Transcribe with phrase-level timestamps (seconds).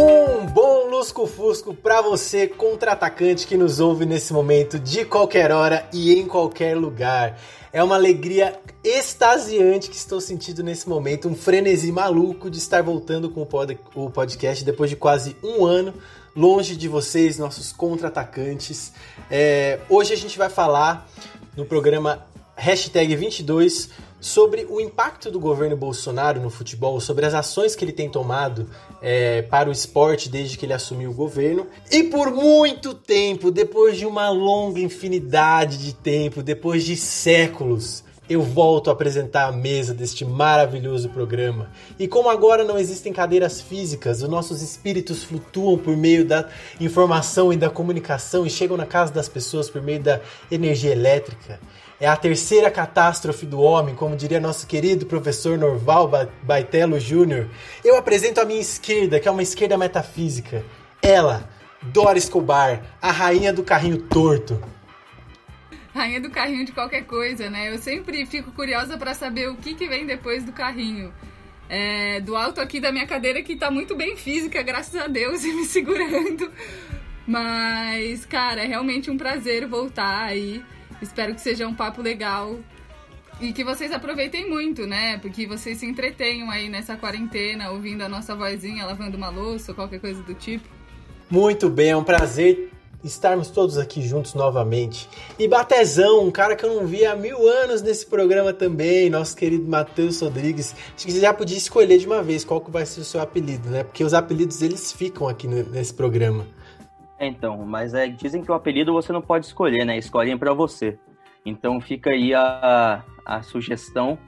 [0.00, 6.14] Um bom lusco-fusco para você, contra-atacante que nos ouve nesse momento, de qualquer hora e
[6.14, 7.36] em qualquer lugar.
[7.72, 13.28] É uma alegria extasiante que estou sentindo nesse momento, um frenesi maluco de estar voltando
[13.28, 13.42] com
[13.96, 15.92] o podcast depois de quase um ano
[16.36, 18.92] longe de vocês, nossos contra-atacantes.
[19.28, 21.10] É, hoje a gente vai falar
[21.56, 22.24] no programa
[22.54, 23.90] Hashtag 22
[24.20, 28.68] sobre o impacto do governo Bolsonaro no futebol, sobre as ações que ele tem tomado
[29.02, 31.66] é, para o esporte desde que ele assumiu o governo.
[31.90, 38.42] E por muito tempo, depois de uma longa infinidade de tempo, depois de séculos, eu
[38.42, 41.70] volto a apresentar a mesa deste maravilhoso programa.
[41.98, 46.46] E como agora não existem cadeiras físicas, os nossos espíritos flutuam por meio da
[46.78, 51.58] informação e da comunicação e chegam na casa das pessoas por meio da energia elétrica.
[52.00, 56.08] É a terceira catástrofe do homem, como diria nosso querido professor Norval
[56.44, 57.48] Baitello Júnior.
[57.84, 60.64] Eu apresento a minha esquerda, que é uma esquerda metafísica.
[61.02, 61.50] Ela,
[61.82, 64.62] Dora Escobar, a rainha do carrinho torto.
[65.92, 67.74] Rainha do carrinho de qualquer coisa, né?
[67.74, 71.12] Eu sempre fico curiosa para saber o que, que vem depois do carrinho.
[71.68, 75.42] É, do alto aqui da minha cadeira, que tá muito bem física, graças a Deus,
[75.44, 76.48] e me segurando.
[77.26, 80.62] Mas, cara, é realmente um prazer voltar aí.
[81.00, 82.58] Espero que seja um papo legal
[83.40, 85.18] e que vocês aproveitem muito, né?
[85.18, 89.74] Porque vocês se entretenham aí nessa quarentena, ouvindo a nossa vozinha, lavando uma louça ou
[89.76, 90.68] qualquer coisa do tipo.
[91.30, 92.70] Muito bem, é um prazer
[93.04, 95.08] estarmos todos aqui juntos novamente.
[95.38, 99.36] E Batezão, um cara que eu não vi há mil anos nesse programa também, nosso
[99.36, 100.74] querido Matheus Rodrigues.
[100.96, 103.20] Acho que você já podia escolher de uma vez qual que vai ser o seu
[103.20, 103.84] apelido, né?
[103.84, 106.46] Porque os apelidos eles ficam aqui nesse programa.
[107.18, 109.98] É, então, mas é, dizem que o apelido você não pode escolher, né?
[109.98, 110.98] Escolhem para você.
[111.44, 114.18] Então fica aí a, a sugestão,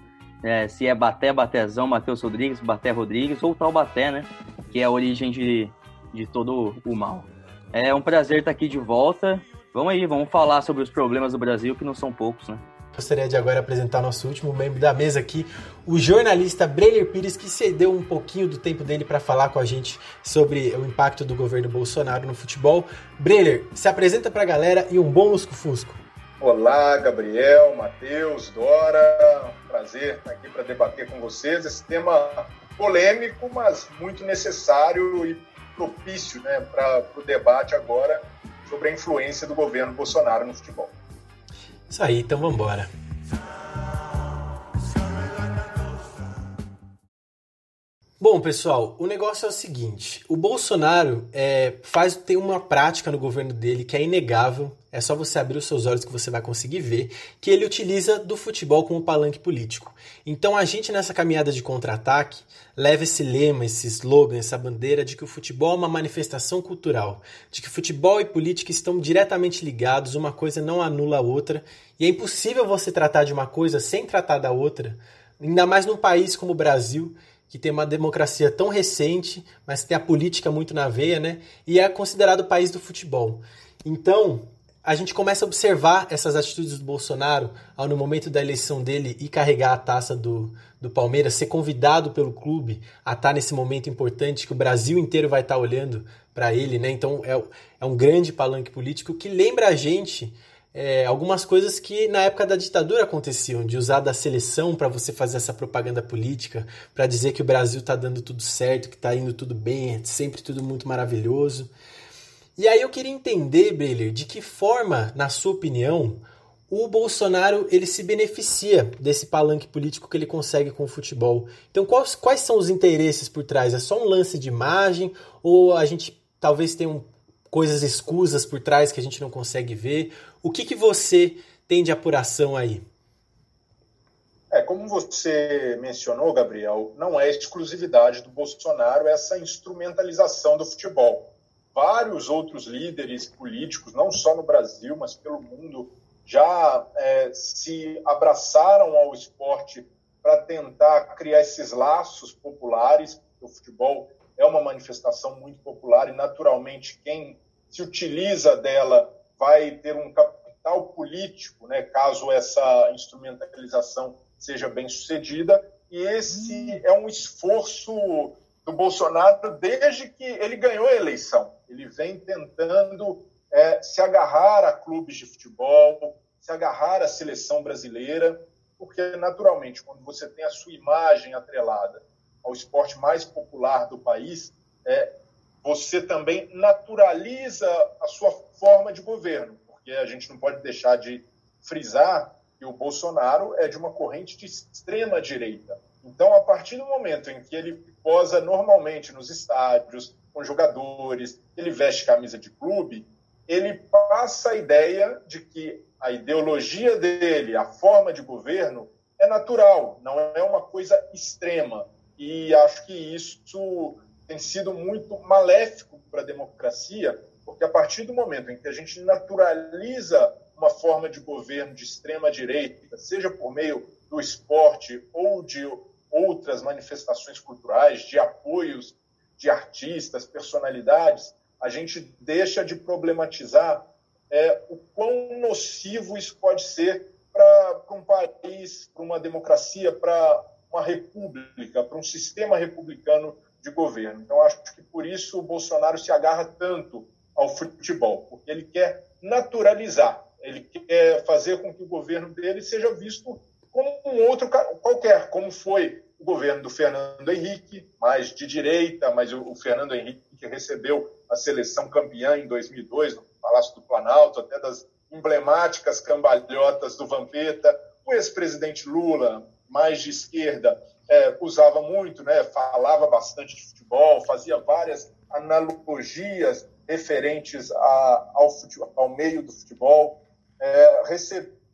[0.42, 4.24] é, se é Baté, Batezão, Matheus Rodrigues, Baté Rodrigues, ou tal Baté, né?
[4.70, 5.70] Que é a origem de,
[6.12, 7.24] de todo o mal.
[7.72, 9.40] É um prazer estar aqui de volta.
[9.72, 12.58] Vamos aí, vamos falar sobre os problemas do Brasil, que não são poucos, né?
[12.94, 15.46] Gostaria de agora apresentar nosso último membro da mesa aqui,
[15.86, 19.64] o jornalista Breler Pires, que cedeu um pouquinho do tempo dele para falar com a
[19.64, 22.86] gente sobre o impacto do governo Bolsonaro no futebol.
[23.18, 25.94] Breler, se apresenta para a galera e um bom lusco-fusco.
[26.40, 29.52] Olá, Gabriel, Matheus, Dora.
[29.68, 32.46] Prazer estar aqui para debater com vocês esse tema
[32.76, 35.40] polêmico, mas muito necessário e
[35.76, 38.20] propício né, para o debate agora
[38.68, 40.90] sobre a influência do governo Bolsonaro no futebol.
[41.90, 42.56] Isso aí, então vamos
[48.22, 53.18] Bom, pessoal, o negócio é o seguinte: o Bolsonaro é, faz tem uma prática no
[53.18, 54.76] governo dele que é inegável.
[54.92, 57.10] É só você abrir os seus olhos que você vai conseguir ver
[57.40, 59.94] que ele utiliza do futebol como palanque político.
[60.26, 62.42] Então a gente nessa caminhada de contra-ataque
[62.76, 67.22] leva esse lema, esse slogan, essa bandeira de que o futebol é uma manifestação cultural,
[67.50, 71.64] de que futebol e política estão diretamente ligados, uma coisa não anula a outra,
[71.98, 74.98] e é impossível você tratar de uma coisa sem tratar da outra,
[75.40, 77.14] ainda mais num país como o Brasil,
[77.50, 81.40] que tem uma democracia tão recente, mas tem a política muito na veia, né?
[81.66, 83.40] E é considerado o país do futebol.
[83.84, 84.42] Então,
[84.84, 89.16] a gente começa a observar essas atitudes do Bolsonaro ao no momento da eleição dele
[89.18, 93.90] e carregar a taça do, do Palmeiras, ser convidado pelo clube a estar nesse momento
[93.90, 96.88] importante que o Brasil inteiro vai estar olhando para ele, né?
[96.88, 97.42] Então é,
[97.80, 100.32] é um grande palanque político que lembra a gente
[100.72, 105.12] é, algumas coisas que na época da ditadura aconteciam, de usar da seleção para você
[105.12, 109.14] fazer essa propaganda política, para dizer que o Brasil está dando tudo certo, que está
[109.14, 111.68] indo tudo bem, é sempre tudo muito maravilhoso.
[112.56, 116.18] E aí eu queria entender, Breiler, de que forma, na sua opinião,
[116.70, 121.48] o Bolsonaro ele se beneficia desse palanque político que ele consegue com o futebol.
[121.70, 123.74] Então, quais, quais são os interesses por trás?
[123.74, 125.12] É só um lance de imagem
[125.42, 127.02] ou a gente talvez tenha um,
[127.50, 130.12] coisas escusas por trás que a gente não consegue ver?
[130.42, 131.36] O que, que você
[131.66, 132.82] tem de apuração aí?
[134.50, 141.32] É, como você mencionou, Gabriel, não é exclusividade do Bolsonaro essa instrumentalização do futebol.
[141.72, 145.88] vários outros líderes políticos, não só no Brasil, mas pelo mundo,
[146.26, 149.86] já é, se abraçaram ao esporte
[150.20, 153.20] para tentar criar esses laços populares.
[153.40, 157.38] O futebol é uma manifestação muito popular e, naturalmente, quem
[157.68, 165.62] se utiliza dela vai ter um capital político, né, caso essa instrumentalização seja bem sucedida.
[165.90, 168.32] E esse é um esforço
[168.64, 171.52] do Bolsonaro desde que ele ganhou a eleição.
[171.68, 173.22] Ele vem tentando
[173.52, 178.40] é, se agarrar a clubes de futebol, se agarrar à seleção brasileira,
[178.78, 182.02] porque, naturalmente, quando você tem a sua imagem atrelada
[182.42, 184.52] ao esporte mais popular do país,
[184.84, 185.12] é,
[185.62, 187.68] você também naturaliza
[188.00, 191.24] a sua forma de governo, porque a gente não pode deixar de
[191.60, 195.78] frisar que o Bolsonaro é de uma corrente de extrema direita.
[196.04, 201.70] Então, a partir do momento em que ele posa normalmente nos estádios, com jogadores, ele
[201.70, 203.06] veste camisa de clube,
[203.46, 208.88] ele passa a ideia de que a ideologia dele, a forma de governo,
[209.18, 211.86] é natural, não é uma coisa extrema.
[212.20, 218.12] E acho que isso tem sido muito maléfico para a democracia, porque a partir do
[218.12, 223.54] momento em que a gente naturaliza uma forma de governo de extrema direita, seja por
[223.54, 225.66] meio do esporte ou de
[226.10, 228.94] outras manifestações culturais, de apoios
[229.38, 233.86] de artistas, personalidades, a gente deixa de problematizar
[234.30, 240.82] é, o quão nocivo isso pode ser para um país, para uma democracia, para uma
[240.82, 244.20] república, para um sistema republicano de governo.
[244.20, 249.04] Então, acho que por isso o Bolsonaro se agarra tanto ao futebol, porque ele quer
[249.22, 253.38] naturalizar, ele quer fazer com que o governo dele seja visto
[253.70, 259.32] como um outro qualquer, como foi o governo do Fernando Henrique, mais de direita, mas
[259.32, 264.86] o, Fernando Henrique recebeu a seleção campeã em 2002 no Palácio do Planalto, até das
[265.10, 267.78] emblemáticas cambalhotas do Vampeta.
[268.04, 274.58] O ex-presidente Lula, mais de esquerda, é, usava muito, né, falava bastante de futebol, fazia
[274.58, 280.22] várias analogias referentes a, ao, futebol, ao meio do futebol.
[280.60, 281.04] É,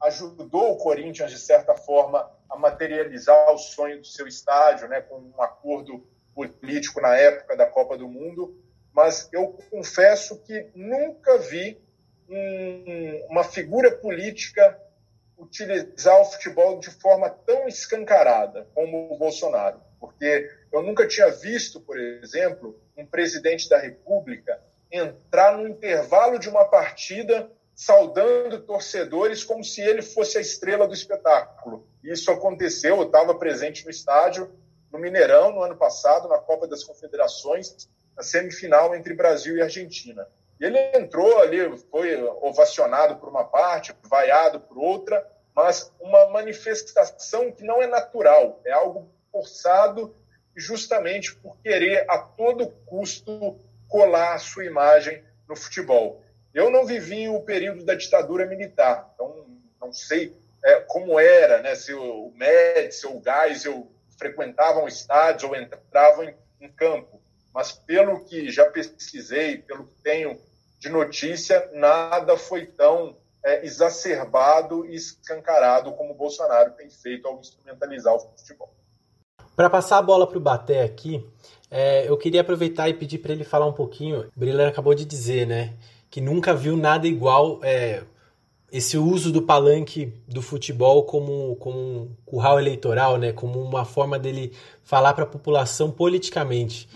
[0.02, 5.16] ajudou o Corinthians, de certa forma, a materializar o sonho do seu estádio, né, com
[5.16, 8.62] um acordo político na época da Copa do Mundo.
[8.92, 11.81] Mas eu confesso que nunca vi
[12.28, 14.81] um, uma figura política
[15.38, 19.81] utilizar o futebol de forma tão escancarada como o Bolsonaro.
[20.00, 24.61] Porque eu nunca tinha visto, por exemplo, um presidente da República
[24.91, 30.94] entrar no intervalo de uma partida saudando torcedores como se ele fosse a estrela do
[30.94, 31.87] espetáculo.
[32.03, 34.50] Isso aconteceu, eu estava presente no estádio,
[34.91, 40.27] no Mineirão, no ano passado, na Copa das Confederações, na semifinal entre Brasil e Argentina.
[40.61, 47.64] Ele entrou ali, foi ovacionado por uma parte, vaiado por outra, mas uma manifestação que
[47.64, 50.14] não é natural, é algo forçado
[50.55, 53.58] justamente por querer a todo custo
[53.88, 56.23] colar a sua imagem no futebol.
[56.55, 59.47] Eu não vivi o período da ditadura militar, então
[59.79, 61.75] não sei é, como era, né?
[61.75, 63.87] se o Médici ou o Geisel
[64.19, 67.20] frequentavam estádios ou entravam em, em campo.
[67.56, 70.38] Mas pelo que já pesquisei, pelo que tenho
[70.79, 77.40] de notícia, nada foi tão é, exacerbado e escancarado como o Bolsonaro tem feito ao
[77.40, 78.71] instrumentalizar o futebol.
[79.57, 81.26] Para passar a bola para o Baté aqui,
[81.71, 84.30] é, eu queria aproveitar e pedir para ele falar um pouquinho.
[84.37, 85.73] O Brilhante acabou de dizer, né?
[86.11, 88.02] que nunca viu nada igual é,
[88.71, 93.33] esse uso do palanque do futebol como, como um curral eleitoral, né?
[93.33, 94.52] como uma forma dele
[94.85, 96.87] falar para a população politicamente.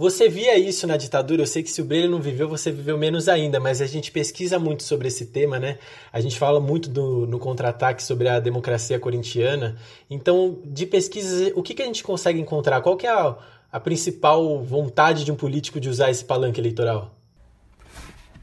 [0.00, 1.42] Você via isso na ditadura?
[1.42, 4.10] Eu sei que se o Breyer não viveu, você viveu menos ainda, mas a gente
[4.10, 5.76] pesquisa muito sobre esse tema, né?
[6.10, 9.76] A gente fala muito do, no contra-ataque sobre a democracia corintiana.
[10.08, 12.80] Então, de pesquisas, o que, que a gente consegue encontrar?
[12.80, 13.36] Qual que é a,
[13.70, 17.14] a principal vontade de um político de usar esse palanque eleitoral?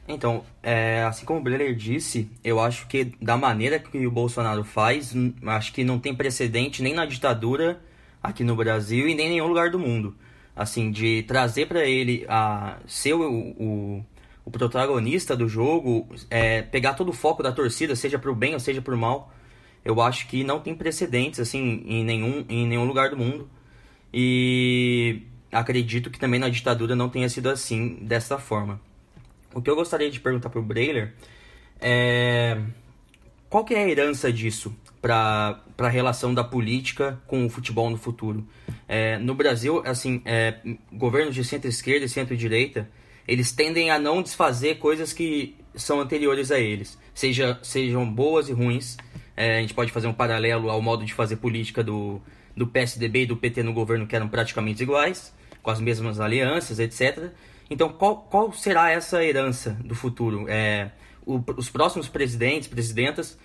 [0.07, 4.63] Então, é, assim como o Breler disse, eu acho que da maneira que o Bolsonaro
[4.63, 5.11] faz,
[5.47, 7.81] acho que não tem precedente nem na ditadura
[8.21, 10.13] aqui no Brasil e nem em nenhum lugar do mundo.
[10.57, 14.05] Assim, de trazer para ele a ser o, o,
[14.43, 18.59] o, protagonista do jogo, é, pegar todo o foco da torcida, seja pro bem ou
[18.59, 19.31] seja pro mal,
[19.85, 23.47] eu acho que não tem precedentes assim em nenhum, em nenhum lugar do mundo.
[24.11, 25.21] E
[25.51, 28.81] acredito que também na ditadura não tenha sido assim, dessa forma.
[29.53, 31.13] O que eu gostaria de perguntar para o Brailer
[31.79, 32.59] é
[33.47, 37.97] qual que é a herança disso para a relação da política com o futebol no
[37.97, 38.47] futuro?
[38.87, 40.55] É, no Brasil, assim, é,
[40.91, 42.89] governos de centro-esquerda e centro-direita,
[43.27, 48.53] eles tendem a não desfazer coisas que são anteriores a eles, seja, sejam boas e
[48.53, 48.97] ruins.
[49.35, 52.21] É, a gente pode fazer um paralelo ao modo de fazer política do,
[52.55, 56.79] do PSDB e do PT no governo, que eram praticamente iguais, com as mesmas alianças,
[56.79, 57.31] etc.
[57.69, 60.45] Então, qual, qual será essa herança do futuro?
[60.47, 60.89] É,
[61.25, 63.37] o, os próximos presidentes, presidentas,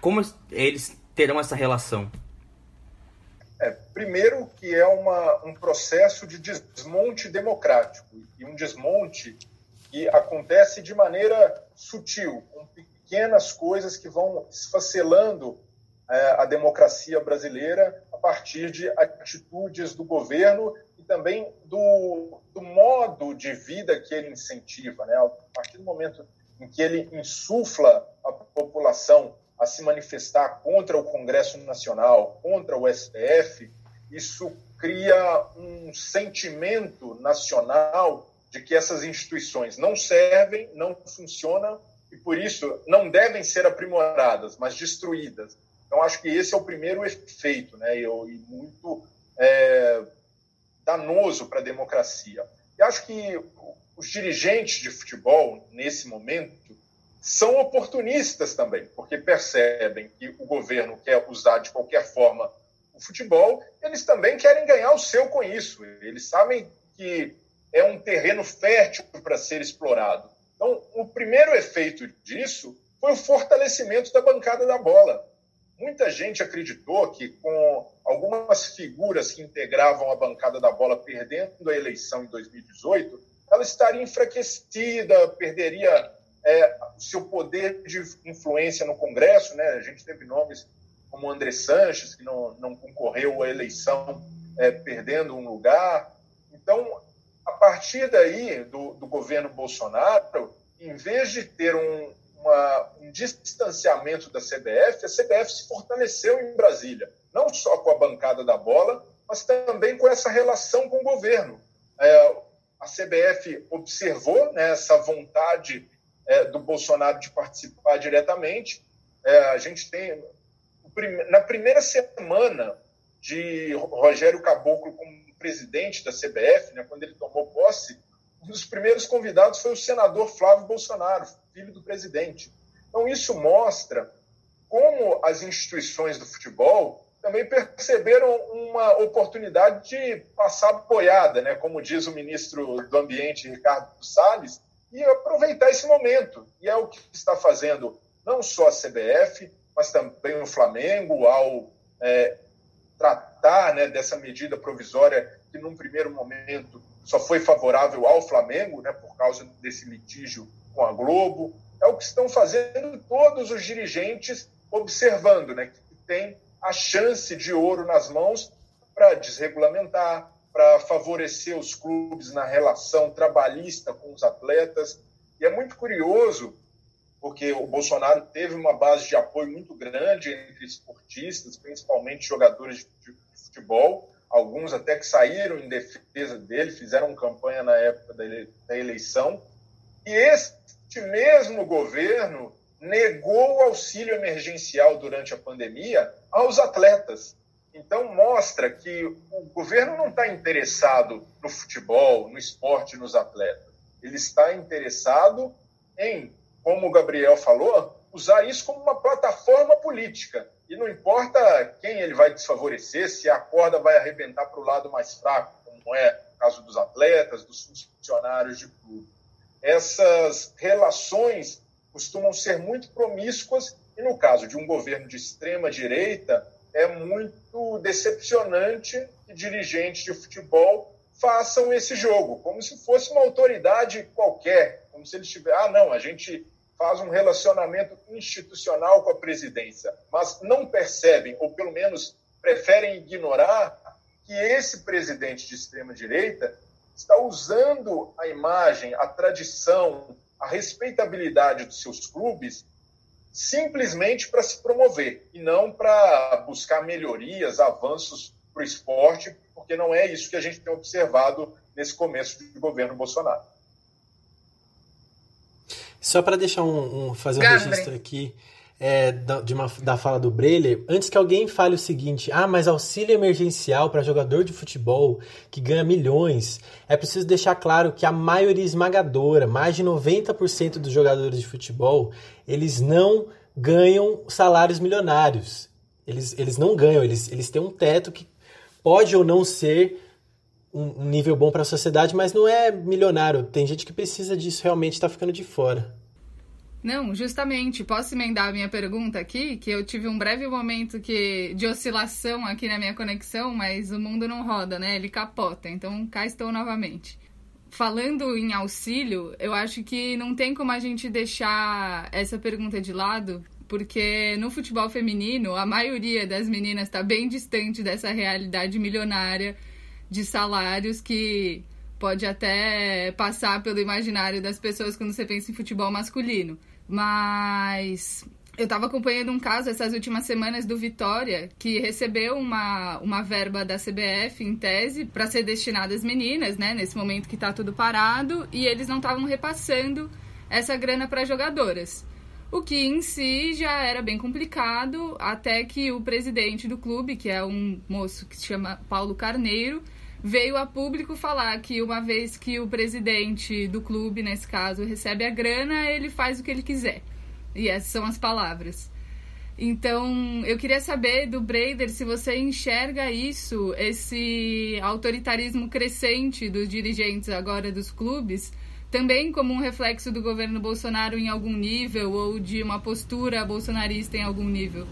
[0.00, 2.10] como eles terão essa relação?
[3.60, 9.36] É, primeiro que é uma, um processo de desmonte democrático e um desmonte
[9.90, 15.58] que acontece de maneira sutil, com pequenas coisas que vão esfacelando
[16.08, 23.34] é, a democracia brasileira a partir de atitudes do governo e também do, do modo
[23.34, 25.04] de vida que ele incentiva.
[25.04, 25.14] Né?
[25.14, 26.26] A partir do momento
[26.60, 32.88] em que ele insufla a população a se manifestar contra o Congresso Nacional, contra o
[32.92, 33.70] STF,
[34.10, 41.78] isso cria um sentimento nacional de que essas instituições não servem, não funcionam
[42.10, 45.56] e, por isso, não devem ser aprimoradas, mas destruídas.
[45.86, 48.00] Então, acho que esse é o primeiro efeito, né?
[48.00, 48.06] e,
[48.48, 49.04] muito
[49.38, 50.02] é,
[50.84, 52.44] danoso para a democracia.
[52.78, 53.38] E acho que
[53.96, 56.79] os dirigentes de futebol, nesse momento,
[57.20, 62.50] são oportunistas também, porque percebem que o governo quer usar de qualquer forma
[62.94, 65.84] o futebol, eles também querem ganhar o seu com isso.
[66.02, 67.34] Eles sabem que
[67.72, 70.28] é um terreno fértil para ser explorado.
[70.54, 75.26] Então, o primeiro efeito disso foi o fortalecimento da bancada da bola.
[75.78, 81.76] Muita gente acreditou que, com algumas figuras que integravam a bancada da bola perdendo a
[81.76, 83.18] eleição em 2018,
[83.50, 89.64] ela estaria enfraquecida, perderia é, seu poder de influência no Congresso, né?
[89.70, 90.66] A gente teve nomes
[91.10, 94.22] como André Sanches, que não, não concorreu à eleição,
[94.58, 96.10] é, perdendo um lugar.
[96.52, 97.00] Então,
[97.44, 104.30] a partir daí, do, do governo Bolsonaro, em vez de ter um, uma, um distanciamento
[104.30, 109.04] da CBF, a CBF se fortaleceu em Brasília, não só com a bancada da bola,
[109.28, 111.60] mas também com essa relação com o governo.
[112.00, 112.36] É,
[112.80, 115.86] a CBF observou né, essa vontade
[116.30, 118.80] é, do Bolsonaro de participar diretamente.
[119.24, 120.22] É, a gente tem.
[121.28, 122.76] Na primeira semana
[123.20, 127.98] de Rogério Caboclo como presidente da CBF, né, quando ele tomou posse,
[128.42, 132.52] um dos primeiros convidados foi o senador Flávio Bolsonaro, filho do presidente.
[132.88, 134.10] Então, isso mostra
[134.68, 141.54] como as instituições do futebol também perceberam uma oportunidade de passar boiada, né?
[141.54, 144.60] como diz o ministro do Ambiente, Ricardo Salles,
[144.92, 146.46] e aproveitar esse momento.
[146.60, 151.70] E é o que está fazendo não só a CBF, mas também o Flamengo, ao
[152.00, 152.36] é,
[152.98, 158.92] tratar né, dessa medida provisória que, num primeiro momento, só foi favorável ao Flamengo, né,
[158.92, 161.54] por causa desse litígio com a Globo.
[161.80, 167.52] É o que estão fazendo todos os dirigentes, observando né, que tem a chance de
[167.52, 168.52] ouro nas mãos
[168.94, 174.98] para desregulamentar, para favorecer os clubes na relação trabalhista com os atletas.
[175.40, 176.54] E é muito curioso,
[177.20, 183.14] porque o Bolsonaro teve uma base de apoio muito grande entre esportistas, principalmente jogadores de
[183.44, 188.14] futebol, alguns até que saíram em defesa dele, fizeram campanha na época
[188.66, 189.42] da eleição.
[190.06, 197.36] E este mesmo governo negou o auxílio emergencial durante a pandemia aos atletas.
[197.72, 203.70] Então, mostra que o governo não está interessado no futebol, no esporte, nos atletas.
[204.02, 205.54] Ele está interessado
[205.98, 210.48] em, como o Gabriel falou, usar isso como uma plataforma política.
[210.68, 214.90] E não importa quem ele vai desfavorecer, se a corda vai arrebentar para o lado
[214.90, 219.08] mais fraco, como é o caso dos atletas, dos funcionários de clube.
[219.62, 221.60] Essas relações
[221.92, 227.78] costumam ser muito promíscuas e, no caso de um governo de extrema direita, é muito
[227.80, 235.06] decepcionante que dirigentes de futebol façam esse jogo, como se fosse uma autoridade qualquer, como
[235.06, 236.46] se eles tivessem, ah, não, a gente
[236.78, 243.78] faz um relacionamento institucional com a presidência, mas não percebem, ou pelo menos preferem ignorar,
[244.24, 246.58] que esse presidente de extrema-direita
[246.96, 252.64] está usando a imagem, a tradição, a respeitabilidade dos seus clubes
[253.32, 259.94] simplesmente para se promover e não para buscar melhorias, avanços para o esporte, porque não
[259.94, 263.42] é isso que a gente tem observado nesse começo de governo Bolsonaro.
[266.00, 268.34] Só para deixar um, um fazer um registro aqui,
[268.82, 272.46] é, da, de uma, da fala do Breler, antes que alguém fale o seguinte: ah,
[272.46, 275.20] mas auxílio emergencial para jogador de futebol
[275.50, 276.58] que ganha milhões,
[276.88, 282.10] é preciso deixar claro que a maioria esmagadora, mais de 90% dos jogadores de futebol,
[282.48, 285.68] eles não ganham salários milionários.
[286.06, 288.26] Eles, eles não ganham, eles, eles têm um teto que
[288.82, 290.00] pode ou não ser
[290.72, 293.42] um, um nível bom para a sociedade, mas não é milionário.
[293.42, 295.99] Tem gente que precisa disso realmente está ficando de fora.
[296.82, 297.84] Não, justamente.
[297.84, 299.56] Posso emendar a minha pergunta aqui?
[299.58, 304.00] Que eu tive um breve momento que, de oscilação aqui na minha conexão, mas o
[304.00, 304.96] mundo não roda, né?
[304.96, 305.68] Ele capota.
[305.68, 307.18] Então, cá estou novamente.
[307.68, 312.92] Falando em auxílio, eu acho que não tem como a gente deixar essa pergunta de
[312.92, 319.56] lado, porque no futebol feminino, a maioria das meninas está bem distante dessa realidade milionária
[320.10, 321.62] de salários que
[321.98, 326.58] pode até passar pelo imaginário das pessoas quando você pensa em futebol masculino.
[326.90, 328.26] Mas
[328.58, 333.64] eu estava acompanhando um caso essas últimas semanas do Vitória, que recebeu uma, uma verba
[333.64, 336.74] da CBF em tese para ser destinada às meninas, né?
[336.74, 340.10] Nesse momento que está tudo parado, e eles não estavam repassando
[340.50, 342.04] essa grana para jogadoras.
[342.52, 347.30] O que em si já era bem complicado, até que o presidente do clube, que
[347.30, 349.80] é um moço que se chama Paulo Carneiro,
[350.22, 355.24] veio a público falar que uma vez que o presidente do clube, nesse caso, recebe
[355.24, 357.02] a grana, ele faz o que ele quiser.
[357.54, 358.90] E essas são as palavras.
[359.58, 367.28] Então, eu queria saber do Brader se você enxerga isso, esse autoritarismo crescente dos dirigentes
[367.28, 368.52] agora dos clubes,
[368.90, 374.16] também como um reflexo do governo Bolsonaro em algum nível ou de uma postura bolsonarista
[374.16, 374.86] em algum nível.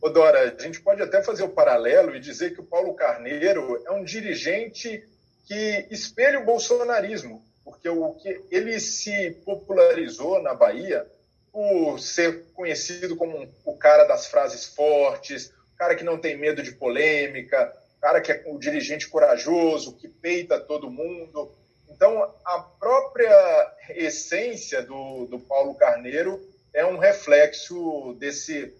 [0.00, 3.82] Ô Dora, a gente pode até fazer o paralelo e dizer que o Paulo Carneiro
[3.84, 5.04] é um dirigente
[5.44, 11.04] que espelha o bolsonarismo, porque o que ele se popularizou na Bahia
[11.50, 16.36] por ser conhecido como um, o cara das frases fortes, o cara que não tem
[16.36, 21.52] medo de polêmica, o cara que é o dirigente corajoso, que peita todo mundo.
[21.90, 26.40] Então, a própria essência do, do Paulo Carneiro
[26.72, 28.72] é um reflexo desse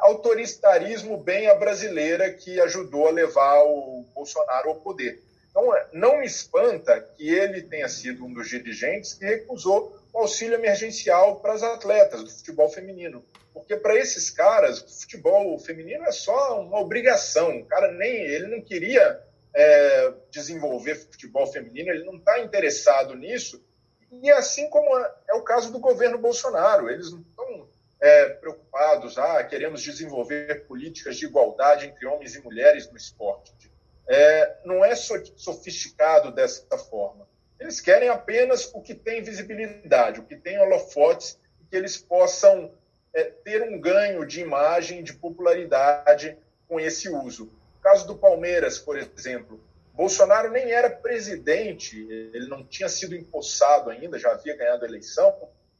[0.00, 5.22] autoritarismo bem a brasileira que ajudou a levar o Bolsonaro ao poder.
[5.50, 10.20] Então, é, não me espanta que ele tenha sido um dos dirigentes que recusou o
[10.20, 13.24] auxílio emergencial para as atletas do futebol feminino.
[13.52, 17.58] Porque para esses caras, o futebol feminino é só uma obrigação.
[17.58, 19.20] O cara nem ele não queria
[19.54, 23.62] é, desenvolver futebol feminino, ele não está interessado nisso.
[24.10, 27.22] E assim como é, é o caso do governo Bolsonaro, eles não
[28.02, 33.52] é, preocupados, ah, queremos desenvolver políticas de igualdade entre homens e mulheres no esporte.
[34.08, 37.28] É, não é sofisticado dessa forma.
[37.60, 41.38] Eles querem apenas o que tem visibilidade, o que tem holofotes,
[41.70, 42.72] que eles possam
[43.14, 46.36] é, ter um ganho de imagem, de popularidade
[46.66, 47.44] com esse uso.
[47.76, 49.62] No caso do Palmeiras, por exemplo,
[49.94, 55.32] Bolsonaro nem era presidente, ele não tinha sido empossado ainda, já havia ganhado a eleição,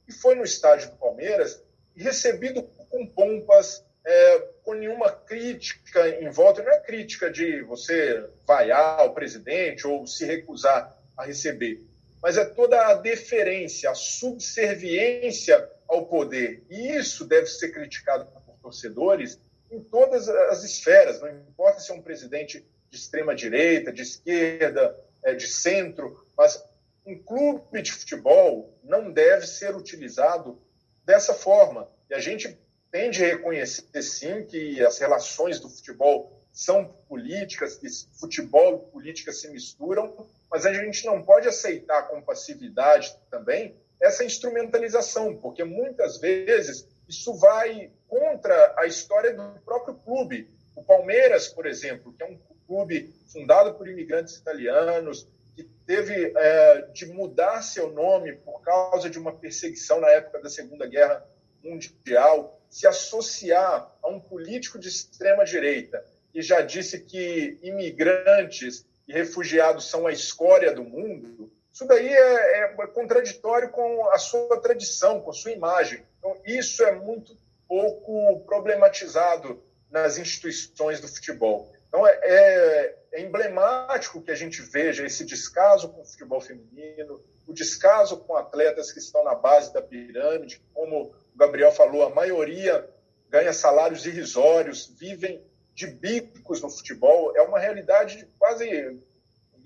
[0.06, 1.60] e foi no estádio do Palmeiras
[1.96, 6.62] recebido com pompas, é, com nenhuma crítica em volta.
[6.62, 11.82] Não é crítica de você vaiar o presidente ou se recusar a receber,
[12.22, 16.64] mas é toda a deferência, a subserviência ao poder.
[16.70, 19.38] E isso deve ser criticado por torcedores
[19.70, 24.94] em todas as esferas, não importa se é um presidente de extrema direita, de esquerda,
[25.22, 26.62] é, de centro, mas
[27.06, 30.60] um clube de futebol não deve ser utilizado
[31.04, 31.88] dessa forma.
[32.10, 32.58] E a gente
[32.90, 37.88] tem de reconhecer, sim, que as relações do futebol são políticas, que
[38.20, 44.24] futebol e política se misturam, mas a gente não pode aceitar com passividade também essa
[44.24, 50.50] instrumentalização, porque muitas vezes isso vai contra a história do próprio clube.
[50.76, 55.26] O Palmeiras, por exemplo, que é um clube fundado por imigrantes italianos,
[55.86, 60.86] teve é, de mudar seu nome por causa de uma perseguição na época da Segunda
[60.86, 61.24] Guerra
[61.62, 69.12] Mundial, se associar a um político de extrema direita que já disse que imigrantes e
[69.12, 75.20] refugiados são a escória do mundo, isso daí é, é contraditório com a sua tradição,
[75.20, 76.04] com a sua imagem.
[76.18, 81.72] Então, isso é muito pouco problematizado nas instituições do futebol.
[81.92, 87.22] Então, é, é, é, emblemático que a gente veja esse descaso com o futebol feminino,
[87.46, 92.08] o descaso com atletas que estão na base da pirâmide, como o Gabriel falou, a
[92.08, 92.88] maioria
[93.28, 97.36] ganha salários irrisórios, vivem de bicos no futebol.
[97.36, 98.98] É uma realidade quase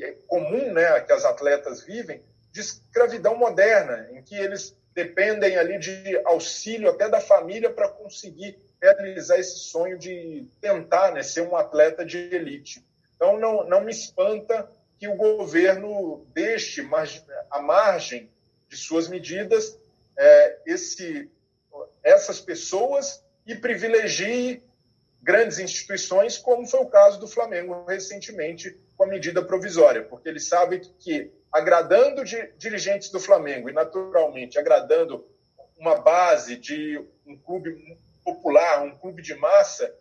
[0.01, 5.79] é comum né, que as atletas vivem de escravidão moderna, em que eles dependem ali
[5.79, 11.57] de auxílio até da família para conseguir realizar esse sonho de tentar né, ser um
[11.57, 12.85] atleta de elite.
[13.15, 16.87] Então, não, não me espanta que o governo deixe
[17.51, 18.31] à margem
[18.69, 19.79] de suas medidas
[20.17, 21.31] é, esse,
[22.03, 24.63] essas pessoas e privilegie
[25.23, 30.41] grandes instituições, como foi o caso do Flamengo recentemente com a medida provisória, porque ele
[30.41, 35.27] sabe que agradando de dirigentes do Flamengo e naturalmente agradando
[35.77, 39.95] uma base de um clube popular, um clube de massa,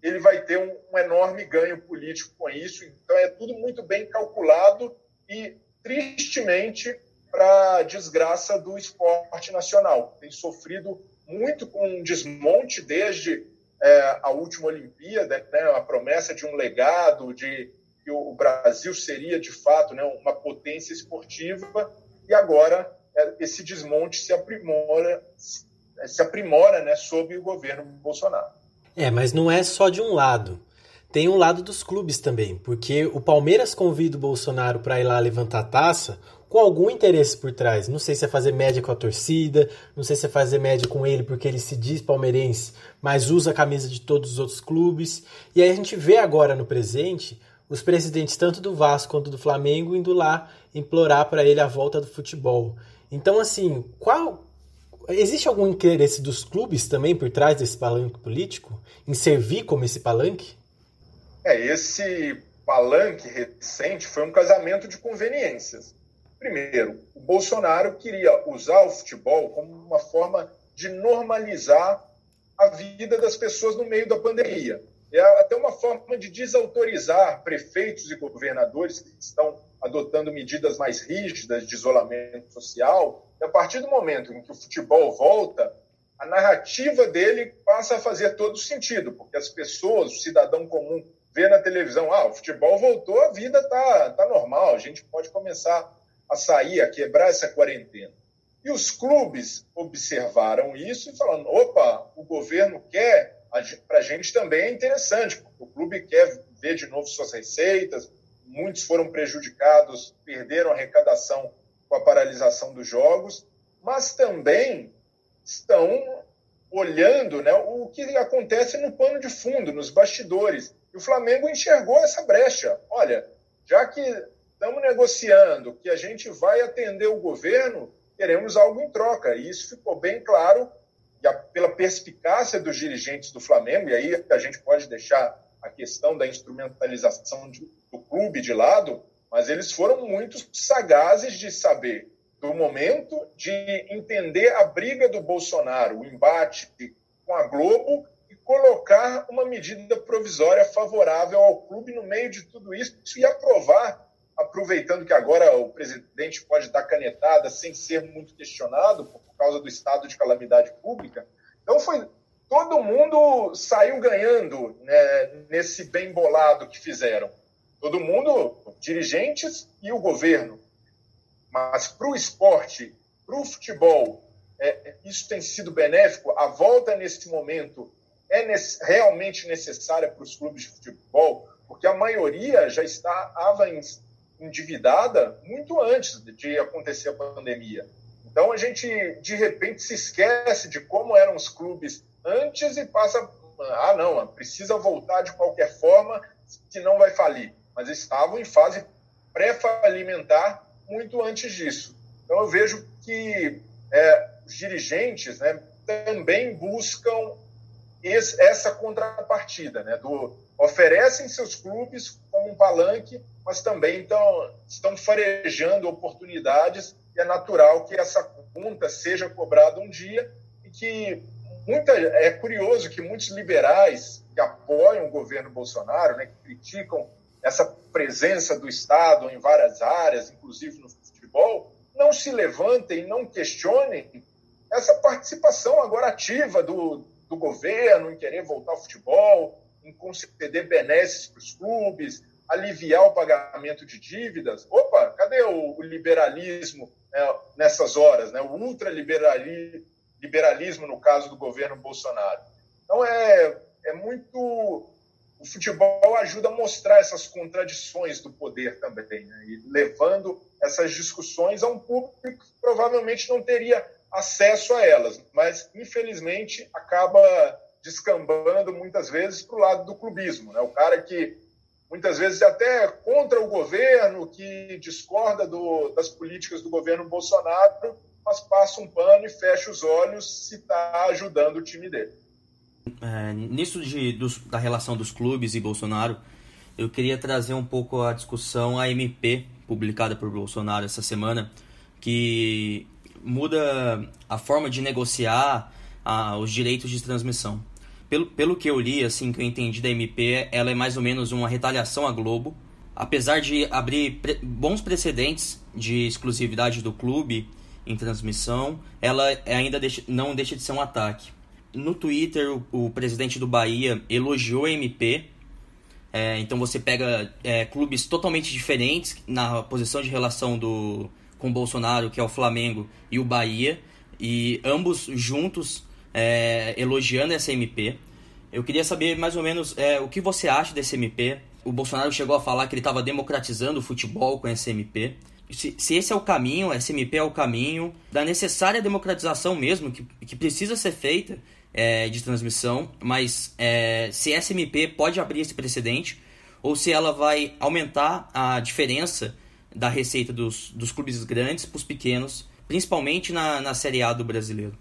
[0.00, 2.84] ele vai ter um, um enorme ganho político com isso.
[2.84, 4.96] Então é tudo muito bem calculado
[5.28, 6.96] e tristemente
[7.30, 10.16] para desgraça do esporte nacional.
[10.20, 13.44] Tem sofrido muito com um desmonte desde
[13.82, 17.72] é, a última Olimpíada, né, a promessa de um legado, de
[18.04, 21.92] que o Brasil seria de fato né, uma potência esportiva,
[22.28, 25.22] e agora é, esse desmonte se aprimora,
[26.06, 28.46] se aprimora né, sob o governo Bolsonaro.
[28.96, 30.60] É, mas não é só de um lado.
[31.10, 35.18] Tem um lado dos clubes também, porque o Palmeiras convida o Bolsonaro para ir lá
[35.18, 37.88] levantar a taça, com algum interesse por trás.
[37.88, 40.86] Não sei se é fazer média com a torcida, não sei se é fazer média
[40.86, 44.60] com ele porque ele se diz palmeirense, mas usa a camisa de todos os outros
[44.60, 45.24] clubes.
[45.54, 49.38] E aí a gente vê agora no presente os presidentes tanto do Vasco quanto do
[49.38, 52.76] Flamengo indo lá implorar para ele a volta do futebol.
[53.10, 54.44] Então, assim, qual
[55.08, 60.00] existe algum interesse dos clubes também por trás desse palanque político em servir como esse
[60.00, 60.56] palanque?
[61.44, 65.94] É, esse palanque recente foi um casamento de conveniências.
[66.38, 72.04] Primeiro, o Bolsonaro queria usar o futebol como uma forma de normalizar
[72.58, 74.82] a vida das pessoas no meio da pandemia.
[75.12, 81.66] É até uma forma de desautorizar prefeitos e governadores que estão adotando medidas mais rígidas
[81.66, 83.26] de isolamento social.
[83.40, 85.74] E a partir do momento em que o futebol volta,
[86.18, 91.48] a narrativa dele passa a fazer todo sentido, porque as pessoas, o cidadão comum, vê
[91.48, 95.92] na televisão, ah, o futebol voltou, a vida está tá normal, a gente pode começar
[96.30, 98.12] a sair, a quebrar essa quarentena.
[98.64, 103.42] E os clubes observaram isso e falaram: opa, o governo quer,
[103.88, 108.10] para a gente também é interessante, porque o clube quer ver de novo suas receitas,
[108.46, 111.52] muitos foram prejudicados, perderam arrecadação
[111.88, 113.46] com a paralisação dos jogos,
[113.82, 114.92] mas também
[115.44, 116.22] estão
[116.70, 120.74] olhando né, o que acontece no pano de fundo, nos bastidores.
[120.92, 122.80] E o Flamengo enxergou essa brecha.
[122.88, 123.28] Olha,
[123.66, 129.34] já que estamos negociando que a gente vai atender o governo, queremos algo em troca.
[129.34, 130.70] E isso ficou bem claro
[131.26, 136.16] a, pela perspicácia dos dirigentes do Flamengo, e aí a gente pode deixar a questão
[136.16, 142.52] da instrumentalização de, do clube de lado, mas eles foram muito sagazes de saber do
[142.52, 143.52] momento, de
[143.88, 146.72] entender a briga do Bolsonaro, o embate
[147.24, 152.74] com a Globo e colocar uma medida provisória favorável ao clube no meio de tudo
[152.74, 159.06] isso e aprovar aproveitando que agora o presidente pode dar canetada sem ser muito questionado
[159.06, 161.26] por causa do estado de calamidade pública.
[161.62, 162.08] Então foi
[162.52, 167.30] todo mundo saiu ganhando né, nesse bem bolado que fizeram.
[167.80, 170.60] Todo mundo, dirigentes e o governo.
[171.50, 174.22] Mas para o esporte, para o futebol,
[174.58, 176.38] é, isso tem sido benéfico.
[176.38, 177.90] A volta nesse momento
[178.28, 183.64] é nesse, realmente necessária para os clubes de futebol, porque a maioria já estava
[184.38, 187.88] endividada muito antes de acontecer a pandemia.
[188.26, 188.86] Então a gente
[189.22, 193.28] de repente se esquece de como eram os clubes antes e passa
[193.70, 196.20] ah não, precisa voltar de qualquer forma,
[196.68, 197.54] senão vai falir.
[197.74, 198.84] Mas estavam em fase
[199.32, 201.96] pré-falimentar muito antes disso.
[202.24, 207.36] Então eu vejo que é, os dirigentes né, também buscam
[208.02, 214.96] esse, essa contrapartida, né, do oferecem seus clubes como um palanque, mas também então, estão
[214.96, 218.22] farejando oportunidades e é natural que essa
[218.54, 220.30] conta seja cobrada um dia
[220.64, 221.22] e que
[221.66, 227.08] muita, é curioso que muitos liberais que apoiam o governo Bolsonaro, né, que criticam
[227.42, 234.22] essa presença do Estado em várias áreas, inclusive no futebol, não se levantem, não questionem
[234.72, 241.26] essa participação agora ativa do, do governo em querer voltar ao futebol, em conceder benesses
[241.26, 244.66] para os clubes, aliviar o pagamento de dívidas.
[244.70, 248.32] Opa, cadê o, o liberalismo é, nessas horas?
[248.32, 248.40] Né?
[248.40, 249.86] O ultraliberalismo,
[250.86, 252.40] no caso do governo Bolsonaro.
[252.84, 254.88] Então, é, é muito.
[255.40, 259.44] O futebol ajuda a mostrar essas contradições do poder também, né?
[259.44, 265.68] e levando essas discussões a um público que provavelmente não teria acesso a elas, mas
[265.74, 267.20] infelizmente acaba
[267.82, 270.52] descambando muitas vezes para o lado do clubismo.
[270.52, 270.60] Né?
[270.60, 271.36] O cara que
[271.90, 277.96] muitas vezes é até contra o governo, que discorda do, das políticas do governo Bolsonaro,
[278.24, 282.12] mas passa um pano e fecha os olhos se está ajudando o time dele.
[283.00, 286.16] É, nisso de, dos, da relação dos clubes e Bolsonaro,
[286.76, 291.50] eu queria trazer um pouco a discussão a MP publicada por Bolsonaro essa semana,
[292.00, 292.86] que
[293.22, 295.72] muda a forma de negociar
[296.04, 297.62] a, os direitos de transmissão.
[298.08, 301.02] Pelo, pelo que eu li, assim, que eu entendi da MP, ela é mais ou
[301.02, 302.54] menos uma retaliação à Globo.
[302.94, 307.48] Apesar de abrir pre bons precedentes de exclusividade do clube
[307.86, 311.30] em transmissão, ela ainda deixa, não deixa de ser um ataque.
[311.74, 315.24] No Twitter, o, o presidente do Bahia elogiou a MP.
[316.12, 321.52] É, então você pega é, clubes totalmente diferentes na posição de relação do, com o
[321.52, 323.80] Bolsonaro, que é o Flamengo, e o Bahia,
[324.20, 327.96] e ambos juntos é, elogiando essa MP.
[328.52, 331.38] Eu queria saber mais ou menos é, o que você acha desse MP.
[331.64, 335.16] O Bolsonaro chegou a falar que ele estava democratizando o futebol com esse MP.
[335.52, 339.90] Se, se, esse é o caminho, esse MP é o caminho da necessária democratização mesmo,
[339.90, 341.38] que, que precisa ser feita
[341.72, 346.22] é, de transmissão, mas é, se essa MP pode abrir esse precedente
[346.62, 349.36] ou se ela vai aumentar a diferença
[349.74, 354.24] da receita dos, dos clubes grandes para os pequenos, principalmente na, na Série A do
[354.24, 354.78] brasileiro?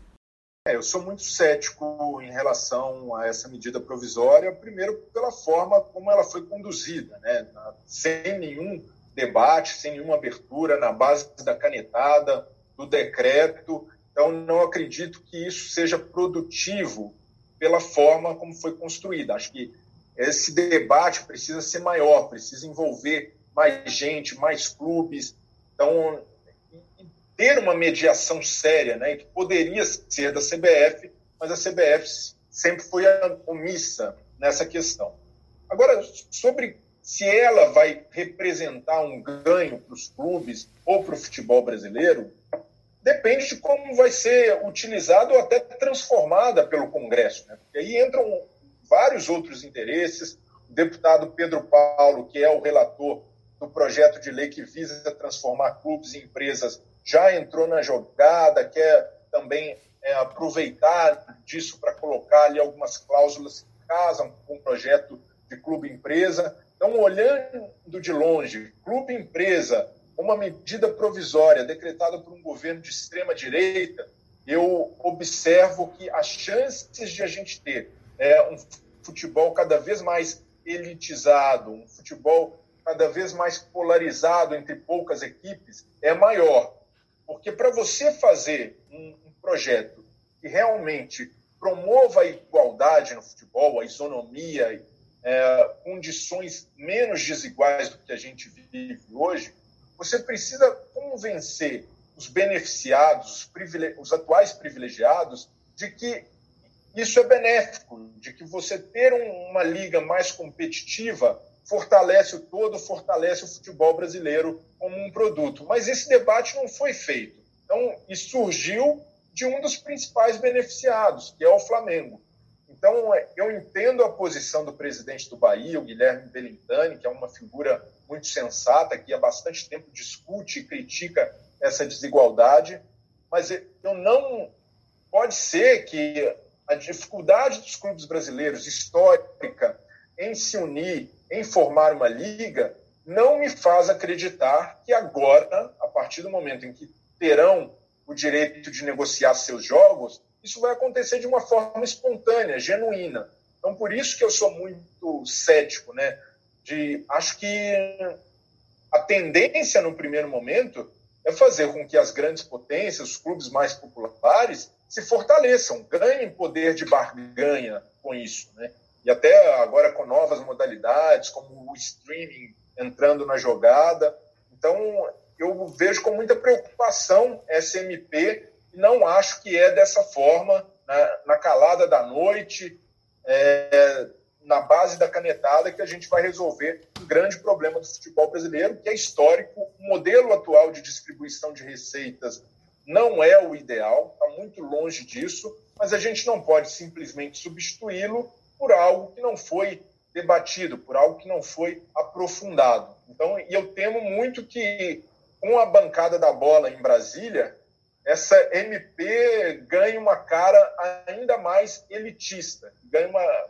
[0.68, 6.12] É, eu sou muito cético em relação a essa medida provisória, primeiro pela forma como
[6.12, 7.48] ela foi conduzida, né?
[7.88, 12.48] sem nenhum debate, sem nenhuma abertura, na base da canetada,
[12.78, 13.88] do decreto.
[14.12, 17.14] Então, não acredito que isso seja produtivo
[17.60, 19.36] pela forma como foi construída.
[19.36, 19.74] Acho que
[20.18, 25.36] esse debate precisa ser maior, precisa envolver mais gente, mais clubes.
[25.74, 26.22] Então,
[27.38, 33.04] ter uma mediação séria, né, que poderia ser da CBF, mas a CBF sempre foi
[33.48, 35.16] omissa nessa questão.
[35.70, 41.64] Agora, sobre se ela vai representar um ganho para os clubes ou para o futebol
[41.64, 42.32] brasileiro,
[43.02, 47.48] depende de como vai ser utilizada ou até transformada pelo Congresso.
[47.48, 47.58] Né?
[47.62, 48.42] Porque aí entram
[48.90, 50.38] vários outros interesses.
[50.70, 53.24] O deputado Pedro Paulo, que é o relator
[53.60, 59.12] do projeto de lei que visa transformar clubes em empresas já entrou na jogada, quer
[59.32, 65.58] também é, aproveitar disso para colocar ali algumas cláusulas que casam com o projeto de
[65.58, 66.56] clube-empresa.
[66.84, 74.10] Então, olhando de longe, clube-empresa, uma medida provisória decretada por um governo de extrema-direita,
[74.48, 78.58] eu observo que as chances de a gente ter é, um
[79.04, 86.16] futebol cada vez mais elitizado, um futebol cada vez mais polarizado entre poucas equipes é
[86.16, 86.76] maior.
[87.28, 90.04] Porque para você fazer um, um, projeto
[90.42, 94.84] que realmente promova a igualdade no futebol, a isonomia,
[95.24, 99.54] é, condições menos desiguais do que a gente vive hoje,
[99.98, 101.86] você precisa convencer
[102.18, 106.24] os beneficiados, os, os atuais privilegiados, de que
[106.96, 112.78] isso é benéfico, de que você ter um, uma liga mais competitiva fortalece o todo,
[112.78, 115.66] fortalece o futebol brasileiro como um produto.
[115.66, 117.40] Mas esse debate não foi feito.
[117.64, 119.02] Então, e surgiu
[119.34, 122.22] de um dos principais beneficiados, que é o Flamengo.
[122.82, 127.10] Então, é, eu entendo a posição do presidente do Bahia, o Guilherme Belintani, que é
[127.12, 132.82] uma figura muito sensata, que há bastante tempo discute e critica essa desigualdade,
[133.32, 134.52] mas eu não.
[135.12, 136.36] Pode ser que
[136.68, 139.80] a dificuldade dos clubes brasileiros, histórica,
[140.18, 146.24] em se unir, em formar uma liga, não me faz acreditar que agora, a partir
[146.24, 147.76] do momento em que terão
[148.08, 153.30] o direito de negociar seus jogos, isso vai acontecer de uma forma espontânea, genuína.
[153.60, 156.20] Então, por isso que eu sou muito cético, né?
[156.64, 158.18] De, acho que
[158.92, 160.92] a tendência no primeiro momento
[161.26, 166.74] é fazer com que as grandes potências, os clubes mais populares, se fortaleçam, ganhem poder
[166.74, 168.72] de barganha com isso, né?
[169.04, 174.16] e até agora com novas modalidades, como o streaming entrando na jogada.
[174.54, 181.18] Então, eu vejo com muita preocupação SMP e não acho que é dessa forma, na,
[181.26, 182.80] na calada da noite,
[183.26, 184.08] é,
[184.44, 188.78] na base da canetada, que a gente vai resolver um grande problema do futebol brasileiro,
[188.78, 189.62] que é histórico.
[189.80, 192.44] O modelo atual de distribuição de receitas
[192.86, 198.32] não é o ideal, está muito longe disso, mas a gente não pode simplesmente substituí-lo
[198.58, 199.82] por algo que não foi
[200.14, 202.96] debatido, por algo que não foi aprofundado.
[203.08, 205.04] Então, e eu temo muito que
[205.40, 207.56] com a bancada da bola em Brasília,
[208.06, 213.46] essa MP ganha uma cara ainda mais elitista, ganha uma,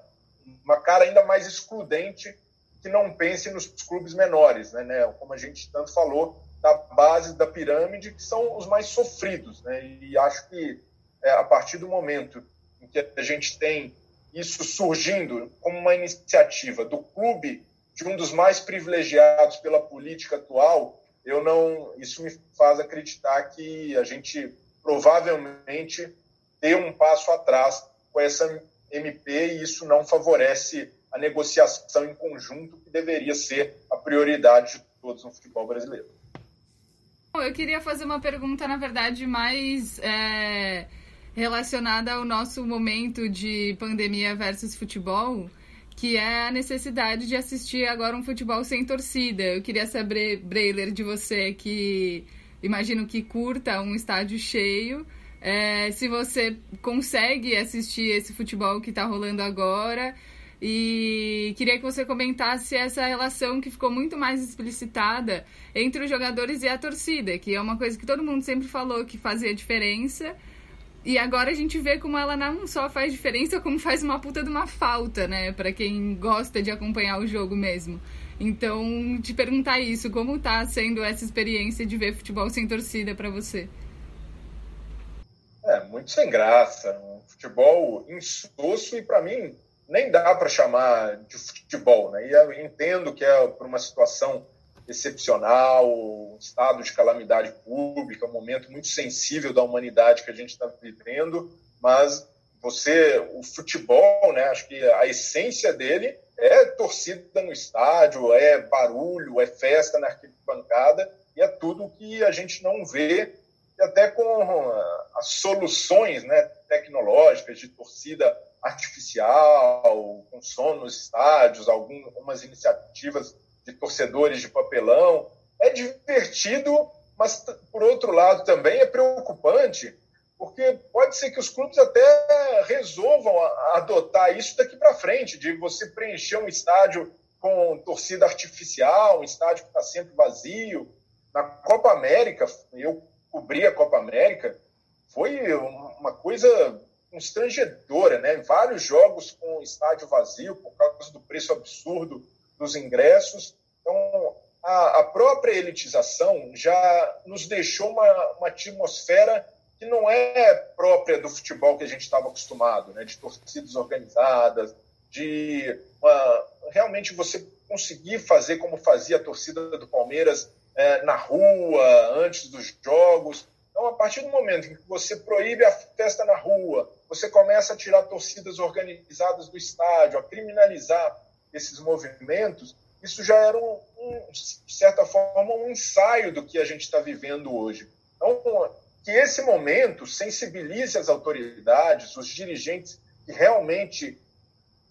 [0.64, 2.38] uma cara ainda mais excludente
[2.82, 7.36] que não pense nos clubes menores, né, né, como a gente tanto falou, da base
[7.36, 9.62] da pirâmide, que são os mais sofridos.
[9.64, 10.82] Né, e acho que
[11.24, 12.44] é, a partir do momento
[12.82, 13.96] em que a gente tem
[14.34, 21.01] isso surgindo como uma iniciativa do clube de um dos mais privilegiados pela política atual,
[21.26, 26.14] eu não, isso me faz acreditar que a gente provavelmente
[26.60, 32.78] deu um passo atrás com essa MP e isso não favorece a negociação em conjunto
[32.78, 36.08] que deveria ser a prioridade de todos no futebol brasileiro.
[37.34, 40.88] Eu queria fazer uma pergunta, na verdade, mais é,
[41.34, 45.50] relacionada ao nosso momento de pandemia versus futebol
[46.02, 49.44] que é a necessidade de assistir agora um futebol sem torcida.
[49.44, 52.24] Eu queria saber, Breiler, de você que
[52.64, 55.06] imagino que curta um estádio cheio,
[55.40, 60.16] é, se você consegue assistir esse futebol que está rolando agora.
[60.60, 66.64] E queria que você comentasse essa relação que ficou muito mais explicitada entre os jogadores
[66.64, 70.36] e a torcida, que é uma coisa que todo mundo sempre falou que fazia diferença
[71.04, 74.44] e agora a gente vê como ela não só faz diferença, como faz uma puta
[74.44, 75.52] de uma falta, né?
[75.52, 78.00] Para quem gosta de acompanhar o jogo mesmo.
[78.40, 83.30] Então, te perguntar isso, como tá sendo essa experiência de ver futebol sem torcida para
[83.30, 83.68] você?
[85.66, 86.92] É, muito sem graça.
[87.04, 89.56] Um futebol insosso e para mim
[89.90, 92.28] nem dá para chamar de futebol, né?
[92.28, 94.46] E eu entendo que é por uma situação
[94.92, 100.52] excepcional, um estado de calamidade pública, um momento muito sensível da humanidade que a gente
[100.52, 101.52] está vivendo,
[101.82, 102.28] mas
[102.62, 109.42] você, o futebol, né, acho que a essência dele é torcida no estádio, é barulho,
[109.42, 113.34] é festa na arquibancada, e é tudo que a gente não vê,
[113.78, 114.72] e até com
[115.16, 124.42] as soluções né, tecnológicas de torcida artificial, com som nos estádios, algumas iniciativas de torcedores
[124.42, 125.30] de papelão.
[125.60, 129.96] É divertido, mas, por outro lado, também é preocupante,
[130.38, 133.38] porque pode ser que os clubes até resolvam
[133.74, 139.64] adotar isso daqui para frente, de você preencher um estádio com torcida artificial, um estádio
[139.64, 140.92] que está sempre vazio.
[141.34, 144.58] Na Copa América, eu cobri a Copa América,
[145.10, 148.38] foi uma coisa constrangedora, né?
[148.38, 152.26] Vários jogos com estádio vazio por causa do preço absurdo
[152.62, 153.56] dos ingressos.
[153.82, 159.46] Então, a, a própria elitização já nos deixou uma, uma atmosfera
[159.80, 163.04] que não é própria do futebol que a gente estava acostumado, né?
[163.04, 164.76] de torcidas organizadas,
[165.10, 171.84] de uma, realmente você conseguir fazer como fazia a torcida do Palmeiras é, na rua,
[172.18, 173.48] antes dos jogos.
[173.72, 177.74] Então, a partir do momento em que você proíbe a festa na rua, você começa
[177.74, 181.20] a tirar torcidas organizadas do estádio, a criminalizar
[181.54, 186.66] esses movimentos, isso já era, um, um, de certa forma, um ensaio do que a
[186.66, 187.90] gente está vivendo hoje.
[188.16, 188.72] Então,
[189.04, 194.20] que esse momento sensibilize as autoridades, os dirigentes que realmente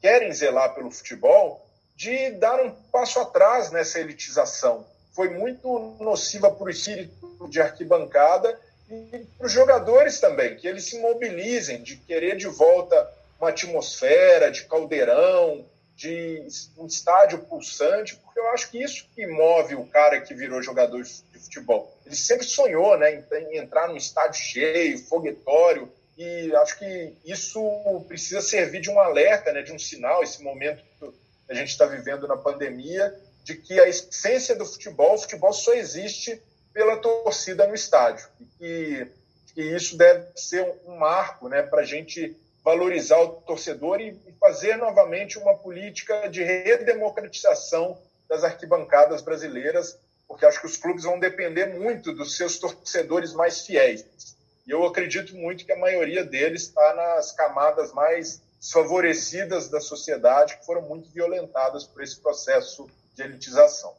[0.01, 4.87] querem zelar pelo futebol, de dar um passo atrás nessa elitização.
[5.12, 8.59] Foi muito nociva para o espírito de arquibancada
[8.90, 14.51] e para os jogadores também, que eles se mobilizem de querer de volta uma atmosfera
[14.51, 15.64] de caldeirão,
[16.01, 16.47] de
[16.79, 21.03] um estádio pulsante, porque eu acho que isso que move o cara que virou jogador
[21.03, 21.95] de futebol.
[22.07, 27.61] Ele sempre sonhou né, em entrar num estádio cheio, foguetório, e acho que isso
[28.09, 31.13] precisa servir de um alerta, né, de um sinal, esse momento que
[31.51, 35.75] a gente está vivendo na pandemia, de que a essência do futebol, o futebol só
[35.75, 36.41] existe
[36.73, 38.27] pela torcida no estádio.
[38.59, 39.07] E
[39.55, 44.77] que isso deve ser um marco né, para a gente valorizar o torcedor e fazer
[44.77, 51.66] novamente uma política de redemocratização das arquibancadas brasileiras, porque acho que os clubes vão depender
[51.66, 54.05] muito dos seus torcedores mais fiéis.
[54.66, 60.59] E eu acredito muito que a maioria deles está nas camadas mais desfavorecidas da sociedade,
[60.59, 63.94] que foram muito violentadas por esse processo de elitização.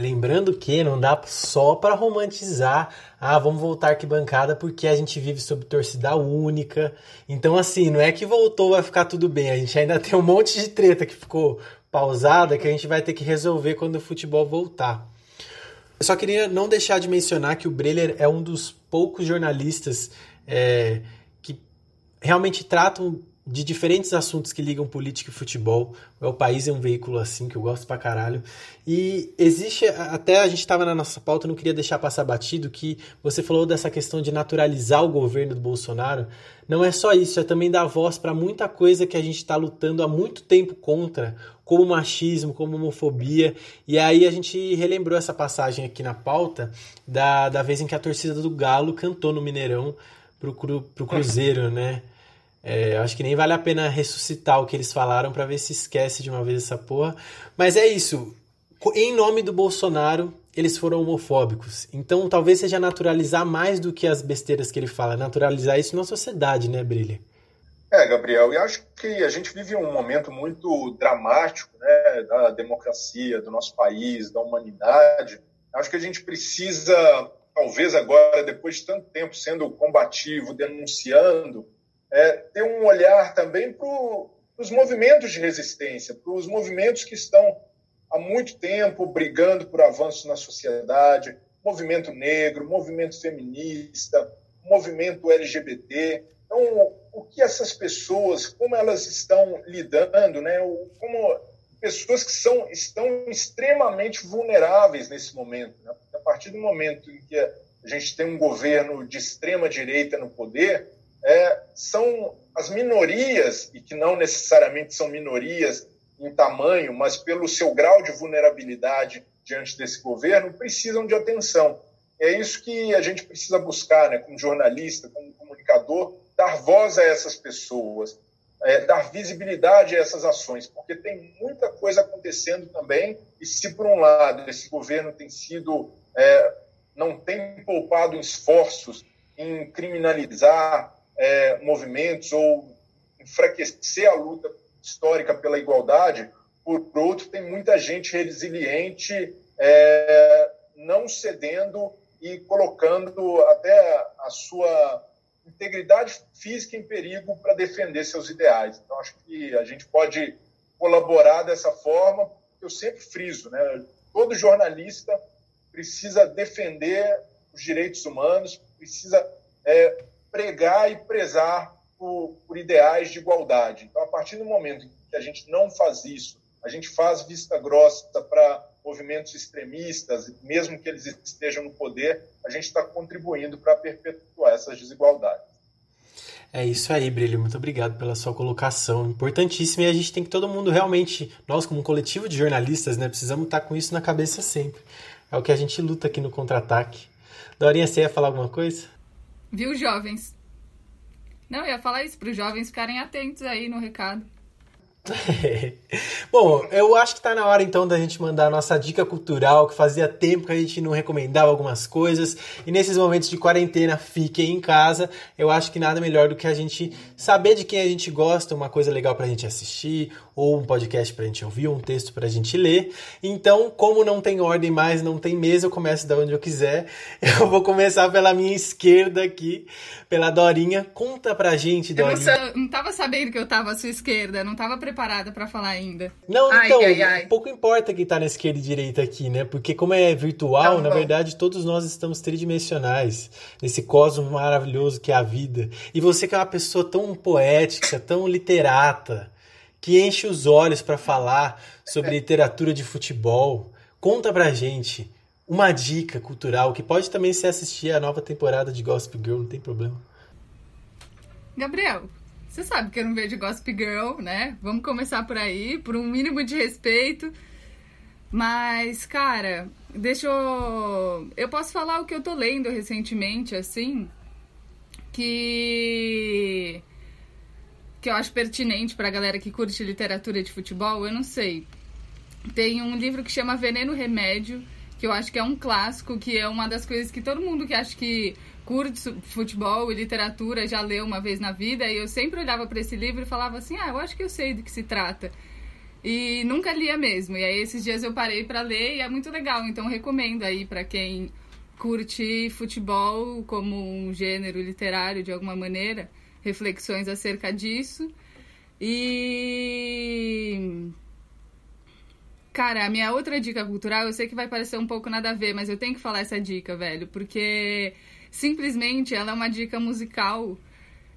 [0.00, 2.88] Lembrando que não dá só para romantizar,
[3.20, 6.94] ah, vamos voltar arquibancada porque a gente vive sob torcida única.
[7.28, 10.22] Então, assim, não é que voltou vai ficar tudo bem, a gente ainda tem um
[10.22, 14.00] monte de treta que ficou pausada que a gente vai ter que resolver quando o
[14.00, 15.06] futebol voltar.
[15.98, 20.10] Eu só queria não deixar de mencionar que o Breler é um dos poucos jornalistas
[20.46, 21.02] é,
[21.42, 21.60] que
[22.22, 25.94] realmente tratam de diferentes assuntos que ligam política e futebol.
[26.20, 28.42] O País é um veículo assim que eu gosto pra caralho.
[28.86, 32.98] E existe, até a gente estava na nossa pauta, não queria deixar passar batido, que
[33.22, 36.26] você falou dessa questão de naturalizar o governo do Bolsonaro.
[36.68, 39.56] Não é só isso, é também dar voz para muita coisa que a gente está
[39.56, 41.34] lutando há muito tempo contra,
[41.64, 43.56] como machismo, como homofobia.
[43.88, 46.70] E aí a gente relembrou essa passagem aqui na pauta
[47.06, 49.96] da, da vez em que a torcida do Galo cantou no Mineirão
[50.38, 52.02] pro, cru, pro Cruzeiro, né?
[52.62, 55.72] É, acho que nem vale a pena ressuscitar o que eles falaram para ver se
[55.72, 57.16] esquece de uma vez essa porra.
[57.56, 58.34] Mas é isso.
[58.94, 61.88] Em nome do Bolsonaro, eles foram homofóbicos.
[61.92, 66.04] Então talvez seja naturalizar mais do que as besteiras que ele fala, naturalizar isso na
[66.04, 67.20] sociedade, né, Brilha?
[67.92, 73.42] É, Gabriel, e acho que a gente vive um momento muito dramático né, da democracia,
[73.42, 75.40] do nosso país, da humanidade.
[75.74, 76.94] Acho que a gente precisa,
[77.52, 81.66] talvez agora, depois de tanto tempo sendo combativo, denunciando,
[82.10, 83.86] é, ter um olhar também para
[84.58, 87.56] os movimentos de resistência, para os movimentos que estão
[88.10, 94.30] há muito tempo brigando por avanços na sociedade, movimento negro, movimento feminista,
[94.64, 96.24] movimento LGBT.
[96.44, 100.58] Então, o que essas pessoas, como elas estão lidando, né?
[100.98, 101.40] Como
[101.80, 105.74] pessoas que são, estão extremamente vulneráveis nesse momento.
[105.84, 105.92] Né?
[106.14, 107.52] A partir do momento em que a
[107.84, 110.88] gente tem um governo de extrema direita no poder,
[111.24, 115.86] é, são as minorias, e que não necessariamente são minorias
[116.18, 121.80] em tamanho, mas pelo seu grau de vulnerabilidade diante desse governo, precisam de atenção.
[122.20, 127.04] É isso que a gente precisa buscar, né, como jornalista, como comunicador, dar voz a
[127.04, 128.18] essas pessoas,
[128.62, 133.86] é, dar visibilidade a essas ações, porque tem muita coisa acontecendo também, e se por
[133.86, 136.54] um lado esse governo tem sido, é,
[136.94, 139.04] não tem poupado esforços
[139.38, 142.74] em criminalizar é, movimentos ou
[143.20, 144.50] enfraquecer a luta
[144.82, 146.30] histórica pela igualdade,
[146.64, 151.92] por outro, tem muita gente resiliente, é, não cedendo
[152.22, 155.04] e colocando até a sua
[155.46, 158.80] integridade física em perigo para defender seus ideais.
[158.82, 160.38] Então, acho que a gente pode
[160.78, 162.30] colaborar dessa forma.
[162.62, 163.84] Eu sempre friso, né?
[164.10, 165.18] Todo jornalista
[165.70, 167.20] precisa defender
[167.52, 169.26] os direitos humanos, precisa
[169.66, 173.84] é, pregar e prezar por, por ideais de igualdade.
[173.84, 177.58] Então, a partir do momento que a gente não faz isso, a gente faz vista
[177.58, 183.76] grossa para movimentos extremistas, mesmo que eles estejam no poder, a gente está contribuindo para
[183.76, 185.50] perpetuar essas desigualdades.
[186.52, 187.38] É isso aí, Brilho.
[187.38, 189.08] Muito obrigado pela sua colocação.
[189.08, 193.08] Importantíssimo e a gente tem que todo mundo realmente, nós como coletivo de jornalistas, né,
[193.08, 194.80] precisamos estar com isso na cabeça sempre.
[195.30, 197.06] É o que a gente luta aqui no contra-ataque.
[197.58, 198.88] Dorinha, você ia falar alguma coisa?
[199.52, 200.36] Viu, jovens?
[201.48, 204.24] Não, eu ia falar isso, para os jovens ficarem atentos aí no recado.
[206.30, 209.66] Bom, eu acho que tá na hora então da gente mandar a nossa dica cultural,
[209.66, 212.36] que fazia tempo que a gente não recomendava algumas coisas.
[212.66, 215.10] E nesses momentos de quarentena, fiquem em casa.
[215.38, 218.54] Eu acho que nada melhor do que a gente saber de quem a gente gosta,
[218.54, 222.28] uma coisa legal pra gente assistir, ou um podcast pra gente ouvir, um texto pra
[222.28, 222.94] gente ler.
[223.22, 226.86] Então, como não tem ordem mais, não tem mesa, eu começo da onde eu quiser.
[227.40, 229.66] Eu vou começar pela minha esquerda aqui,
[230.08, 230.84] pela Dorinha.
[230.92, 232.30] Conta pra gente, Dorinha.
[232.30, 235.46] Eu não, não tava sabendo que eu tava à sua esquerda, não tava preparada para
[235.46, 236.12] falar ainda.
[236.28, 237.26] Não, ai, então, ai, ai.
[237.26, 239.44] pouco importa quem tá na esquerda e direita aqui, né?
[239.44, 243.30] Porque como é virtual, tá na verdade, todos nós estamos tridimensionais
[243.62, 245.70] nesse cosmos maravilhoso que é a vida.
[245.94, 249.30] E você que é uma pessoa tão poética, tão literata,
[249.80, 253.72] que enche os olhos para falar sobre literatura de futebol.
[253.98, 255.10] Conta pra gente
[255.48, 259.46] uma dica cultural que pode também ser assistir a nova temporada de Gossip Girl, não
[259.46, 260.00] tem problema.
[261.56, 262.08] Gabriel,
[262.50, 264.58] você sabe que eu não vejo Gossip Girl, né?
[264.60, 267.32] Vamos começar por aí, por um mínimo de respeito.
[268.28, 271.30] Mas, cara, deixa eu.
[271.36, 274.10] Eu posso falar o que eu tô lendo recentemente, assim.
[275.12, 276.82] Que
[278.00, 281.66] que eu acho pertinente pra galera que curte literatura de futebol, eu não sei.
[282.54, 284.64] Tem um livro que chama Veneno Remédio,
[284.98, 287.66] que eu acho que é um clássico, que é uma das coisas que todo mundo
[287.66, 288.34] que acha que
[288.70, 292.78] curte futebol e literatura já leu uma vez na vida, e eu sempre olhava para
[292.78, 295.32] esse livro e falava assim: "Ah, eu acho que eu sei do que se trata".
[296.04, 297.36] E nunca lia mesmo.
[297.36, 300.64] E aí esses dias eu parei para ler e é muito legal, então recomendo aí
[300.64, 301.32] para quem
[301.78, 306.08] curte futebol como um gênero literário de alguma maneira
[306.40, 308.08] reflexões acerca disso.
[308.80, 310.90] E.
[312.52, 315.34] Cara, a minha outra dica cultural, eu sei que vai parecer um pouco nada a
[315.34, 317.94] ver, mas eu tenho que falar essa dica, velho, porque
[318.30, 320.56] simplesmente ela é uma dica musical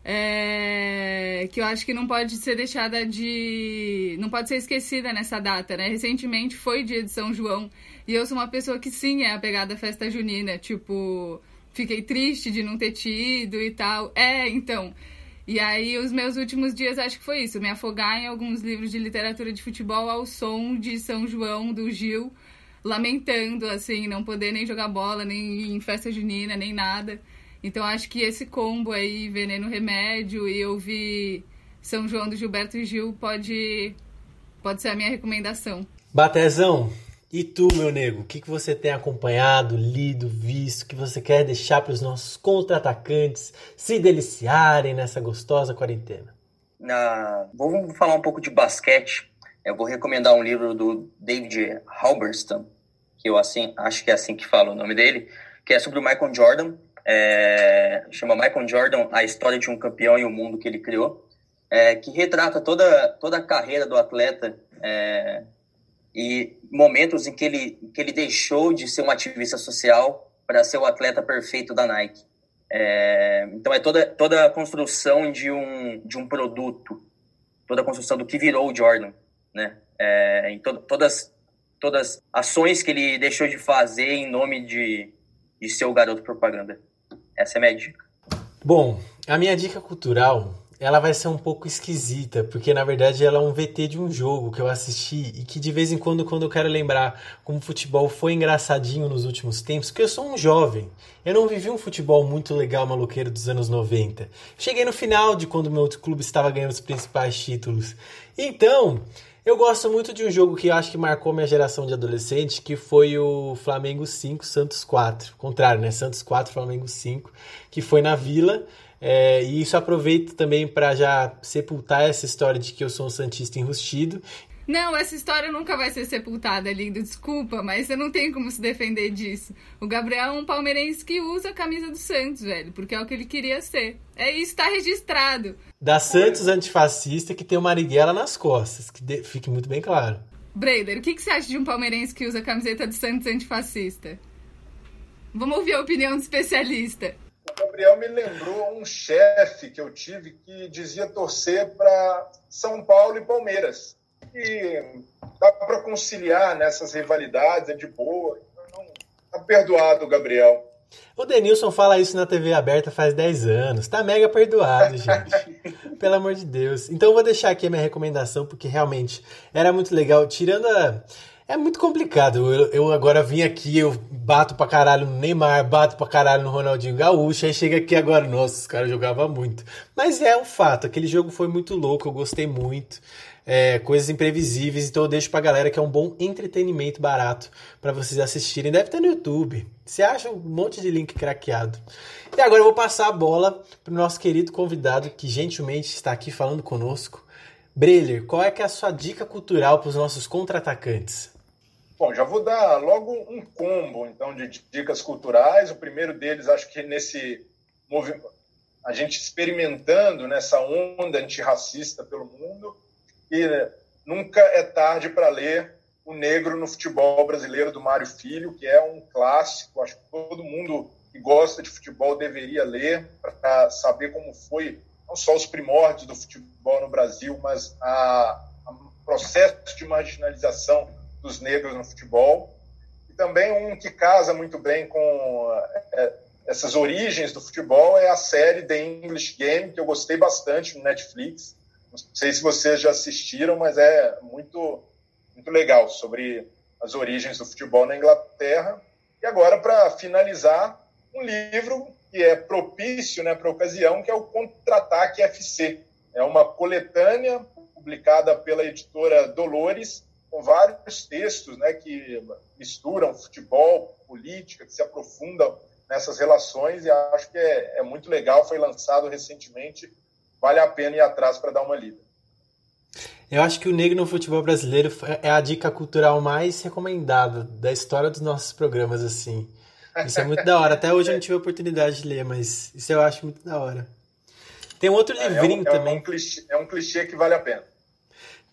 [0.05, 4.17] é, que eu acho que não pode ser deixada de.
[4.19, 5.87] não pode ser esquecida nessa data, né?
[5.87, 7.69] Recentemente foi dia de São João
[8.05, 10.57] e eu sou uma pessoa que sim é apegada à festa junina.
[10.57, 11.41] Tipo,
[11.71, 14.11] fiquei triste de não ter tido e tal.
[14.13, 14.93] É, então.
[15.45, 18.91] E aí, os meus últimos dias, acho que foi isso: me afogar em alguns livros
[18.91, 22.31] de literatura de futebol ao som de São João, do Gil,
[22.83, 27.21] lamentando, assim, não poder nem jogar bola, nem ir em festa junina, nem nada.
[27.63, 31.45] Então acho que esse combo aí, Veneno Remédio e ouvir
[31.81, 33.95] São João do Gilberto Gil pode,
[34.61, 35.87] pode ser a minha recomendação.
[36.13, 36.91] Batezão,
[37.33, 41.43] e tu, meu nego, o que, que você tem acompanhado, lido, visto, que você quer
[41.43, 46.35] deixar para os nossos contra-atacantes se deliciarem nessa gostosa quarentena?
[46.79, 47.47] Na...
[47.51, 49.32] Vou falar um pouco de basquete.
[49.65, 52.67] Eu vou recomendar um livro do David Halberstam,
[53.17, 55.29] que eu assim acho que é assim que fala o nome dele,
[55.65, 56.73] que é sobre o Michael Jordan
[57.05, 61.27] é, chama Michael Jordan, a história de um campeão e o mundo que ele criou,
[61.69, 65.43] é, que retrata toda, toda a carreira do atleta é,
[66.15, 70.77] e momentos em que ele, que ele deixou de ser um ativista social para ser
[70.77, 72.23] o atleta perfeito da Nike.
[72.69, 77.03] É, então é toda, toda a construção de um, de um produto,
[77.67, 79.13] toda a construção do que virou o Jordan,
[79.53, 79.77] né?
[79.99, 81.33] É, em to, todas
[81.79, 85.13] todas ações que ele deixou de fazer em nome de,
[85.59, 86.79] de ser o garoto propaganda.
[87.37, 88.05] Essa é a minha dica.
[88.63, 93.37] Bom, a minha dica cultural ela vai ser um pouco esquisita, porque na verdade ela
[93.37, 96.25] é um VT de um jogo que eu assisti e que de vez em quando,
[96.25, 100.33] quando eu quero lembrar como o futebol foi engraçadinho nos últimos tempos, porque eu sou
[100.33, 100.89] um jovem,
[101.23, 104.29] eu não vivi um futebol muito legal maluqueiro dos anos 90.
[104.57, 107.95] Cheguei no final de quando meu clube estava ganhando os principais títulos.
[108.37, 109.01] Então,
[109.45, 112.75] eu gosto muito de um jogo que acho que marcou minha geração de adolescente, que
[112.75, 115.35] foi o Flamengo 5, Santos 4.
[115.37, 115.91] Contrário, né?
[115.91, 117.31] Santos 4, Flamengo 5,
[117.69, 118.65] que foi na Vila.
[119.01, 123.09] É, e isso aproveito também para já sepultar essa história de que eu sou um
[123.09, 124.21] Santista enrustido
[124.67, 127.01] não, essa história nunca vai ser sepultada, lindo.
[127.01, 129.53] Desculpa, mas você não tem como se defender disso.
[129.79, 133.05] O Gabriel é um palmeirense que usa a camisa do Santos, velho, porque é o
[133.05, 133.99] que ele queria ser.
[134.15, 135.57] É isso, tá registrado.
[135.81, 139.23] Da Santos antifascista que tem o Marighella nas costas, que de...
[139.23, 140.19] fique muito bem claro.
[140.55, 143.27] Brader, o que, que você acha de um palmeirense que usa a camiseta do Santos
[143.27, 144.17] antifascista?
[145.33, 147.15] Vamos ouvir a opinião do especialista.
[147.49, 153.17] O Gabriel me lembrou um chefe que eu tive que dizia torcer para São Paulo
[153.17, 153.97] e Palmeiras
[154.33, 155.03] que
[155.39, 158.39] dá para conciliar nessas rivalidades, é de boa.
[158.67, 158.83] Então,
[159.31, 160.69] tá perdoado, Gabriel.
[161.15, 163.87] O Denilson fala isso na TV aberta faz 10 anos.
[163.87, 165.31] Tá mega perdoado, gente.
[165.99, 166.89] Pelo amor de Deus.
[166.89, 169.23] Então eu vou deixar aqui a minha recomendação, porque realmente
[169.53, 170.27] era muito legal.
[170.27, 171.03] Tirando a.
[171.47, 172.51] É muito complicado.
[172.51, 176.49] Eu, eu, agora vim aqui, eu bato pra caralho no Neymar, bato pra caralho no
[176.49, 179.63] Ronaldinho Gaúcho, aí chega aqui agora, nossa, os caras jogavam muito.
[179.93, 183.01] Mas é um fato, aquele jogo foi muito louco, eu gostei muito
[183.45, 184.89] é, coisas imprevisíveis.
[184.89, 187.49] Então eu deixo pra galera que é um bom entretenimento barato
[187.81, 188.71] para vocês assistirem.
[188.71, 189.67] Deve ter no YouTube.
[189.85, 191.77] Você acha um monte de link craqueado.
[192.37, 196.31] E agora eu vou passar a bola pro nosso querido convidado que gentilmente está aqui
[196.31, 197.25] falando conosco.
[197.75, 201.31] Breler, qual é que é a sua dica cultural para os nossos contra-atacantes?
[201.97, 205.71] Bom, já vou dar logo um combo então de dicas culturais.
[205.71, 207.45] O primeiro deles, acho que nesse
[207.89, 208.27] movimento,
[208.85, 212.75] a gente experimentando nessa onda antirracista pelo mundo,
[213.33, 213.67] e
[214.05, 215.73] nunca é tarde para ler
[216.05, 219.81] O Negro no Futebol Brasileiro, do Mário Filho, que é um clássico.
[219.81, 223.07] Acho que todo mundo que gosta de futebol deveria ler
[223.41, 227.75] para saber como foi não só os primórdios do futebol no Brasil, mas
[228.67, 230.87] o processo de marginalização
[231.21, 232.53] dos negros no futebol.
[233.09, 235.61] E também um que casa muito bem com
[235.93, 236.13] é,
[236.45, 240.83] essas origens do futebol é a série The English Game, que eu gostei bastante no
[240.83, 241.55] Netflix
[241.93, 244.83] não sei se vocês já assistiram, mas é muito,
[245.35, 246.47] muito legal sobre
[246.81, 248.81] as origens do futebol na Inglaterra.
[249.21, 250.81] E agora, para finalizar,
[251.13, 255.79] um livro que é propício né, para a ocasião, que é o Contra-Ataque FC.
[256.15, 257.39] É uma coletânea
[257.75, 262.23] publicada pela editora Dolores, com vários textos né, que
[262.57, 268.47] misturam futebol, política, que se aprofundam nessas relações, e acho que é, é muito legal.
[268.47, 269.91] Foi lançado recentemente
[270.43, 271.97] vale a pena ir atrás para dar uma lida.
[273.31, 274.91] Eu acho que o negro no futebol brasileiro
[275.21, 279.49] é a dica cultural mais recomendada da história dos nossos programas, assim.
[280.05, 280.73] Isso é muito da hora.
[280.73, 283.57] Até hoje eu não tive a oportunidade de ler, mas isso eu acho muito da
[283.57, 283.87] hora.
[284.79, 285.97] Tem um outro livrinho é um, é também.
[285.97, 287.63] Um clichê, é um clichê que vale a pena.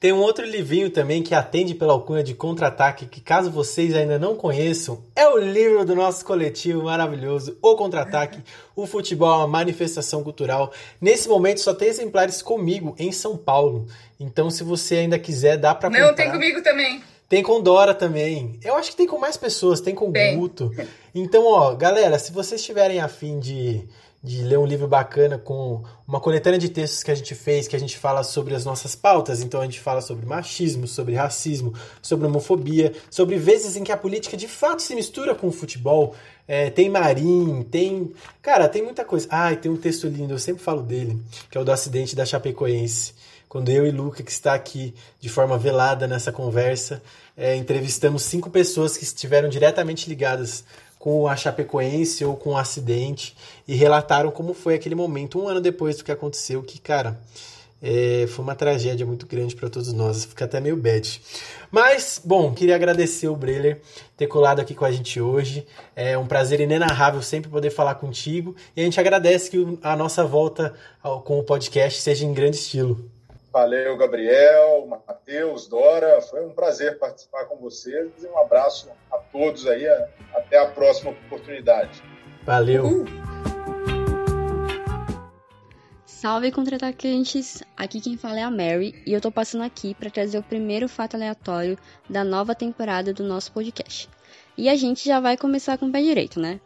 [0.01, 4.19] Tem um outro livrinho também que atende pela alcunha de contra-ataque, que caso vocês ainda
[4.19, 8.43] não conheçam, é o livro do nosso coletivo maravilhoso, O Contra-Ataque,
[8.75, 10.73] o futebol é uma manifestação cultural.
[10.99, 13.87] Nesse momento só tem exemplares comigo em São Paulo.
[14.19, 16.07] Então se você ainda quiser, dá para comprar.
[16.07, 17.03] Não, tem comigo também.
[17.29, 18.59] Tem com Dora também.
[18.65, 20.73] Eu acho que tem com mais pessoas, tem com Guto.
[21.15, 23.87] Então, ó, galera, se vocês tiverem afim de
[24.23, 27.75] de ler um livro bacana com uma coletânea de textos que a gente fez, que
[27.75, 29.41] a gente fala sobre as nossas pautas.
[29.41, 33.97] Então a gente fala sobre machismo, sobre racismo, sobre homofobia, sobre vezes em que a
[33.97, 36.15] política de fato se mistura com o futebol.
[36.47, 38.13] É, tem Marim, tem.
[38.43, 39.27] Cara, tem muita coisa.
[39.31, 41.19] Ah, tem um texto lindo, eu sempre falo dele,
[41.51, 43.15] que é o do acidente da Chapecoense.
[43.49, 47.03] Quando eu e Luca, que está aqui de forma velada nessa conversa,
[47.37, 50.63] é, entrevistamos cinco pessoas que estiveram diretamente ligadas
[51.01, 53.35] com a Chapecoense ou com o um acidente
[53.67, 57.19] e relataram como foi aquele momento um ano depois do que aconteceu, que, cara,
[57.83, 61.23] é, foi uma tragédia muito grande para todos nós, fica até meio bad.
[61.71, 63.81] Mas, bom, queria agradecer o Breler
[64.15, 65.67] ter colado aqui com a gente hoje.
[65.97, 70.23] É um prazer inenarrável sempre poder falar contigo e a gente agradece que a nossa
[70.23, 70.75] volta
[71.25, 73.11] com o podcast seja em grande estilo.
[73.53, 76.21] Valeu, Gabriel, Matheus, Dora.
[76.21, 79.87] Foi um prazer participar com vocês e um abraço a todos aí.
[80.33, 82.03] Até a próxima oportunidade.
[82.45, 82.85] Valeu.
[82.85, 83.05] Uhum.
[86.21, 87.63] Salve contra-atacantes!
[87.77, 90.87] Aqui quem fala é a Mary e eu tô passando aqui para trazer o primeiro
[90.87, 91.79] fato aleatório
[92.09, 94.09] da nova temporada do nosso podcast.
[94.57, 96.61] E a gente já vai começar com o pé direito, né?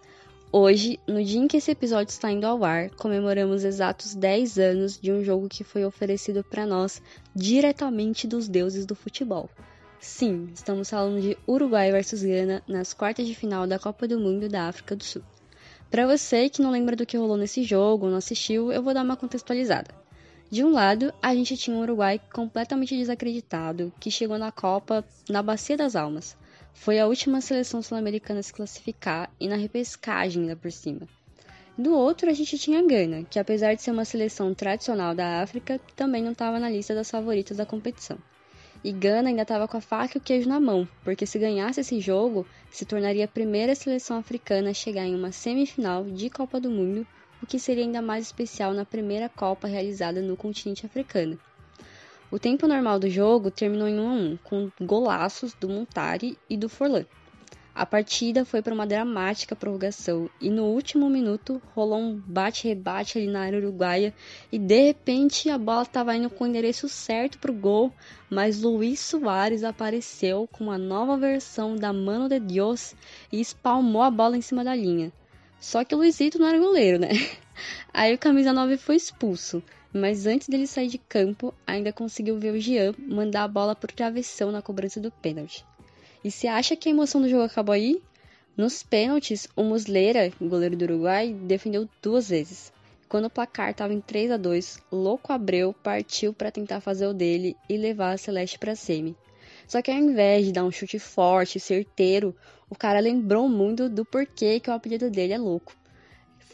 [0.56, 5.00] Hoje, no dia em que esse episódio está indo ao ar, comemoramos exatos 10 anos
[5.00, 7.02] de um jogo que foi oferecido para nós
[7.34, 9.50] diretamente dos deuses do futebol.
[9.98, 14.48] Sim, estamos falando de Uruguai versus Gana nas quartas de final da Copa do Mundo
[14.48, 15.22] da África do Sul.
[15.90, 18.94] Para você que não lembra do que rolou nesse jogo ou não assistiu, eu vou
[18.94, 19.92] dar uma contextualizada.
[20.48, 25.42] De um lado, a gente tinha um Uruguai completamente desacreditado, que chegou na Copa na
[25.42, 26.36] Bacia das Almas
[26.74, 31.08] foi a última seleção sul-americana a se classificar e na repescagem ainda por cima.
[31.78, 35.80] Do outro, a gente tinha Gana, que apesar de ser uma seleção tradicional da África,
[35.96, 38.18] também não estava na lista das favoritas da competição.
[38.84, 41.80] E Gana ainda estava com a faca e o queijo na mão, porque se ganhasse
[41.80, 46.60] esse jogo, se tornaria a primeira seleção africana a chegar em uma semifinal de Copa
[46.60, 47.06] do Mundo,
[47.42, 51.38] o que seria ainda mais especial na primeira Copa realizada no continente africano.
[52.30, 56.56] O tempo normal do jogo terminou em 1 a 1, com golaços do Montari e
[56.56, 57.04] do Forlan.
[57.74, 63.26] A partida foi para uma dramática prorrogação e no último minuto rolou um bate-rebate ali
[63.26, 64.14] na área uruguaia
[64.52, 67.92] e de repente a bola estava indo com o endereço certo para o gol,
[68.30, 72.94] mas Luiz Soares apareceu com uma nova versão da Mano de Deus
[73.32, 75.12] e espalmou a bola em cima da linha.
[75.58, 77.08] Só que o Luizito não era goleiro, né?
[77.92, 79.60] Aí o camisa 9 foi expulso
[79.94, 83.92] mas antes dele sair de campo, ainda conseguiu ver o Jean mandar a bola por
[83.92, 85.64] travessão na cobrança do pênalti.
[86.24, 88.02] E se acha que a emoção do jogo acabou aí?
[88.56, 92.72] Nos pênaltis, o Muslera, goleiro do Uruguai, defendeu duas vezes.
[93.08, 97.14] Quando o placar estava em 3 a 2, Louco Abreu partiu para tentar fazer o
[97.14, 99.14] dele e levar a Celeste para semi.
[99.68, 102.34] Só que ao invés de dar um chute forte, certeiro,
[102.68, 105.72] o cara lembrou muito do porquê que o apelido dele é Louco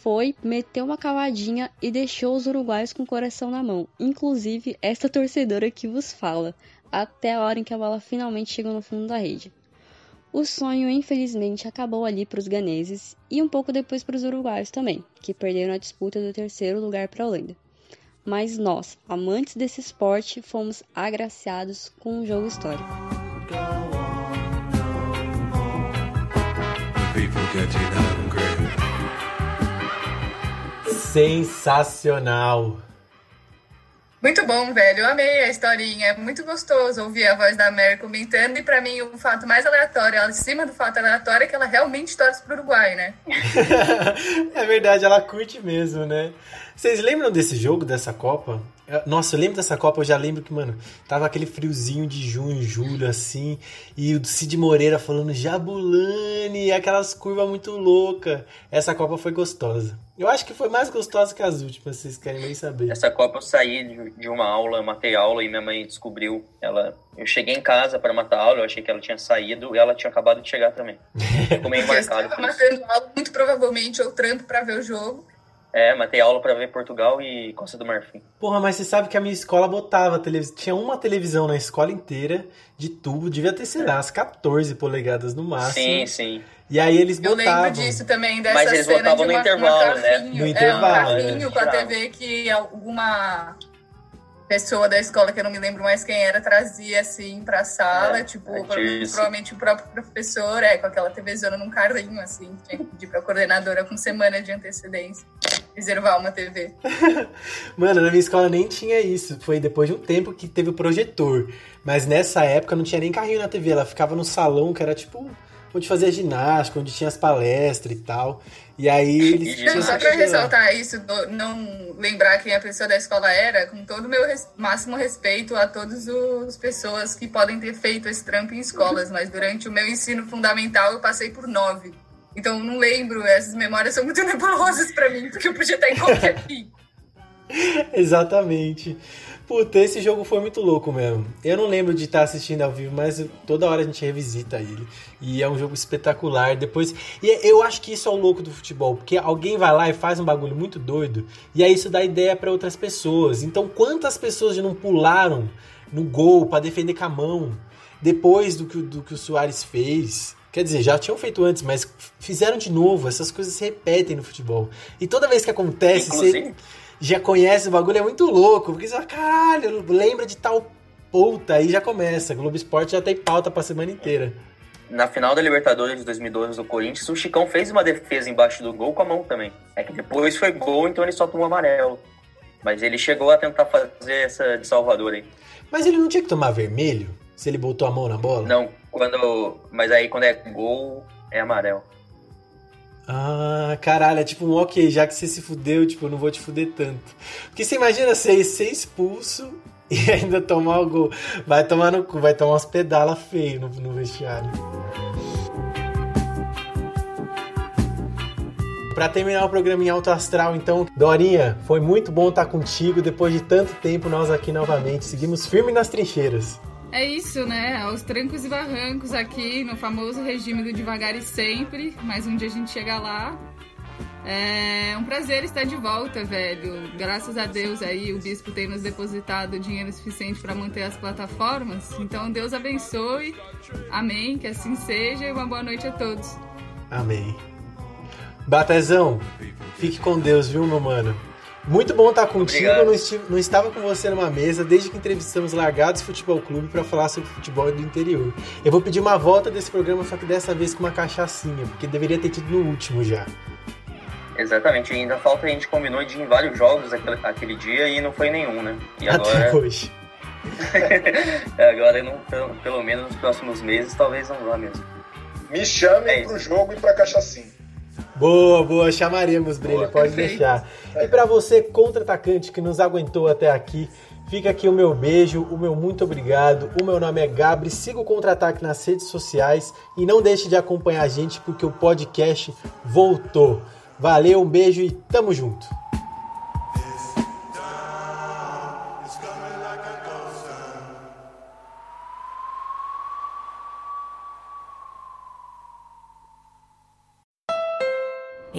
[0.03, 5.09] foi, meteu uma cavadinha e deixou os uruguaios com o coração na mão, inclusive esta
[5.09, 6.55] torcedora que vos fala,
[6.91, 9.53] até a hora em que a bola finalmente chegou no fundo da rede.
[10.33, 14.71] O sonho, infelizmente, acabou ali para os ganeses e um pouco depois para os uruguaios
[14.71, 17.57] também, que perderam a disputa do terceiro lugar para a Holanda.
[18.25, 22.89] Mas nós, amantes desse esporte, fomos agraciados com um jogo histórico.
[31.13, 32.79] Sensacional!
[34.23, 35.01] Muito bom, velho.
[35.01, 36.07] Eu amei a historinha.
[36.07, 38.57] É muito gostoso ouvir a voz da Mary comentando.
[38.59, 41.55] E para mim, o fato mais aleatório, ela, em cima do fato aleatório, é que
[41.57, 43.15] ela realmente torce pro Uruguai, né?
[44.55, 46.33] é verdade, ela curte mesmo, né?
[46.77, 48.63] Vocês lembram desse jogo, dessa Copa?
[49.05, 50.77] Nossa, eu lembro dessa Copa, eu já lembro que, mano,
[51.09, 53.59] tava aquele friozinho de junho, julho, assim,
[53.97, 58.43] e o Cid Moreira falando Jabulani, aquelas curvas muito loucas.
[58.71, 59.99] Essa Copa foi gostosa.
[60.21, 62.91] Eu acho que foi mais gostosa que as últimas, vocês querem nem saber.
[62.91, 66.45] Essa Copa eu saí de uma aula, matei aula e minha mãe descobriu.
[66.61, 69.79] Ela, eu cheguei em casa para matar aula, eu achei que ela tinha saído e
[69.79, 70.99] ela tinha acabado de chegar também.
[71.49, 72.25] Ficou meio marcado.
[72.25, 75.27] Estava matando aula, muito provavelmente, ou trampo para ver o jogo.
[75.73, 78.21] É, matei aula para ver Portugal e Costa do Marfim.
[78.39, 80.55] Porra, mas você sabe que a minha escola botava televisão.
[80.55, 82.45] Tinha uma televisão na escola inteira
[82.77, 85.73] de tubo, devia ter, sei lá, as 14 polegadas no máximo.
[85.73, 86.43] Sim, sim.
[86.71, 87.45] E aí eles botavam.
[87.45, 90.19] Eu lembro disso também, dessa Mas eles cena botavam no intervalo, né?
[90.19, 91.11] No intervalo.
[91.11, 93.57] É, um carrinho com a TV que alguma
[94.49, 98.19] pessoa da escola, que eu não me lembro mais quem era, trazia assim pra sala,
[98.19, 102.79] é, tipo, é provavelmente o próprio professor, é, com aquela TVzona num carrinho, assim, tinha
[102.79, 105.25] que pedir pra coordenadora com semana de antecedência
[105.75, 106.75] reservar uma TV.
[107.77, 109.39] Mano, na minha escola nem tinha isso.
[109.41, 111.49] Foi depois de um tempo que teve o projetor.
[111.85, 114.95] Mas nessa época não tinha nem carrinho na TV, ela ficava no salão, que era
[114.95, 115.31] tipo
[115.73, 118.43] onde fazia ginástica, onde tinha as palestras e tal.
[118.79, 120.97] E aí eles tinham Só pra ressaltar isso,
[121.29, 125.55] não lembrar quem a pessoa da escola era, com todo o meu res máximo respeito
[125.55, 129.73] a todas as pessoas que podem ter feito esse trampo em escolas, mas durante o
[129.73, 131.93] meu ensino fundamental eu passei por nove.
[132.35, 135.97] Então não lembro, essas memórias são muito nebulosas para mim, porque eu podia estar em
[135.97, 136.81] qualquer pico.
[137.93, 138.97] Exatamente.
[139.51, 141.27] Puta, esse jogo foi muito louco mesmo.
[141.43, 144.87] Eu não lembro de estar assistindo ao vivo, mas toda hora a gente revisita ele.
[145.21, 146.55] E é um jogo espetacular.
[146.55, 146.95] Depois.
[147.21, 149.93] E eu acho que isso é o louco do futebol, porque alguém vai lá e
[149.93, 153.43] faz um bagulho muito doido, e aí isso dá ideia para outras pessoas.
[153.43, 155.51] Então, quantas pessoas não pularam
[155.93, 157.59] no gol para defender com a mão
[158.01, 160.37] depois do que, do que o Soares fez?
[160.53, 163.09] Quer dizer, já tinham feito antes, mas fizeram de novo.
[163.09, 164.71] Essas coisas se repetem no futebol.
[165.01, 166.41] E toda vez que acontece, Inclusive...
[166.41, 166.55] você
[167.01, 168.73] já conhece o bagulho, é muito louco.
[168.73, 170.71] Porque você fala, caralho, lembra de tal
[171.11, 172.35] puta, aí já começa.
[172.35, 174.33] Globo Esporte já tem pauta pra semana inteira.
[174.89, 178.73] Na final da Libertadores de 2012 do Corinthians, o Chicão fez uma defesa embaixo do
[178.73, 179.53] gol com a mão também.
[179.77, 181.99] É que depois foi gol, então ele só tomou amarelo.
[182.63, 185.25] Mas ele chegou a tentar fazer essa de Salvador aí.
[185.71, 187.09] Mas ele não tinha que tomar vermelho?
[187.37, 188.47] Se ele botou a mão na bola?
[188.47, 189.59] Não, quando.
[189.71, 191.83] Mas aí quando é gol, é amarelo.
[193.13, 196.31] Ah, caralho, é tipo um ok, já que você se fudeu, tipo, eu não vou
[196.31, 197.17] te fuder tanto.
[197.47, 199.53] Porque você imagina ser, ser expulso
[199.91, 201.11] e ainda tomar o gol.
[201.45, 204.49] Vai tomar no cu, vai tomar umas pedalas feias no, no vestiário.
[208.95, 213.03] Para terminar o programa em alto astral, então, Dorinha, foi muito bom estar contigo.
[213.03, 216.61] Depois de tanto tempo, nós aqui novamente seguimos firme nas trincheiras.
[216.93, 217.81] É isso, né?
[217.83, 221.97] Aos trancos e barrancos aqui no famoso regime do devagar e sempre.
[222.03, 223.39] Mas um dia a gente chega lá.
[224.25, 226.91] É um prazer estar de volta, velho.
[226.99, 231.93] Graças a Deus aí o bispo tem nos depositado dinheiro suficiente para manter as plataformas.
[231.99, 233.37] Então Deus abençoe.
[233.91, 234.37] Amém.
[234.37, 236.37] Que assim seja e uma boa noite a todos.
[236.91, 237.37] Amém.
[238.47, 239.21] Batezão,
[239.79, 241.15] fique com Deus, viu, meu mano?
[241.69, 242.67] Muito bom estar contigo.
[242.67, 246.83] Não, estive, não, estava com você numa mesa desde que entrevistamos Largados Futebol Clube para
[246.83, 248.33] falar sobre futebol do interior.
[248.65, 251.87] Eu vou pedir uma volta desse programa, só que dessa vez com uma cachaçinha, porque
[251.87, 253.27] deveria ter tido no último já.
[254.39, 258.01] Exatamente, ainda falta a gente combinou de ir em vários jogos aquele, aquele dia e
[258.01, 258.75] não foi nenhum, né?
[258.99, 259.39] E agora...
[259.39, 259.93] Até hoje.
[261.59, 264.83] agora, não, pelo, pelo menos nos próximos meses, talvez não vá mesmo.
[265.51, 267.60] Me chamem é pro jogo e pra cachaçinha.
[268.21, 270.69] Boa, boa, chamaremos, Brilho, pode deixar.
[270.95, 273.89] E para você, contra-atacante que nos aguentou até aqui,
[274.29, 276.71] fica aqui o meu beijo, o meu muito obrigado.
[276.79, 280.55] O meu nome é Gabri, siga o Contra-Ataque nas redes sociais e não deixe de
[280.55, 282.55] acompanhar a gente porque o podcast
[282.85, 283.63] voltou.
[283.99, 285.80] Valeu, um beijo e tamo junto.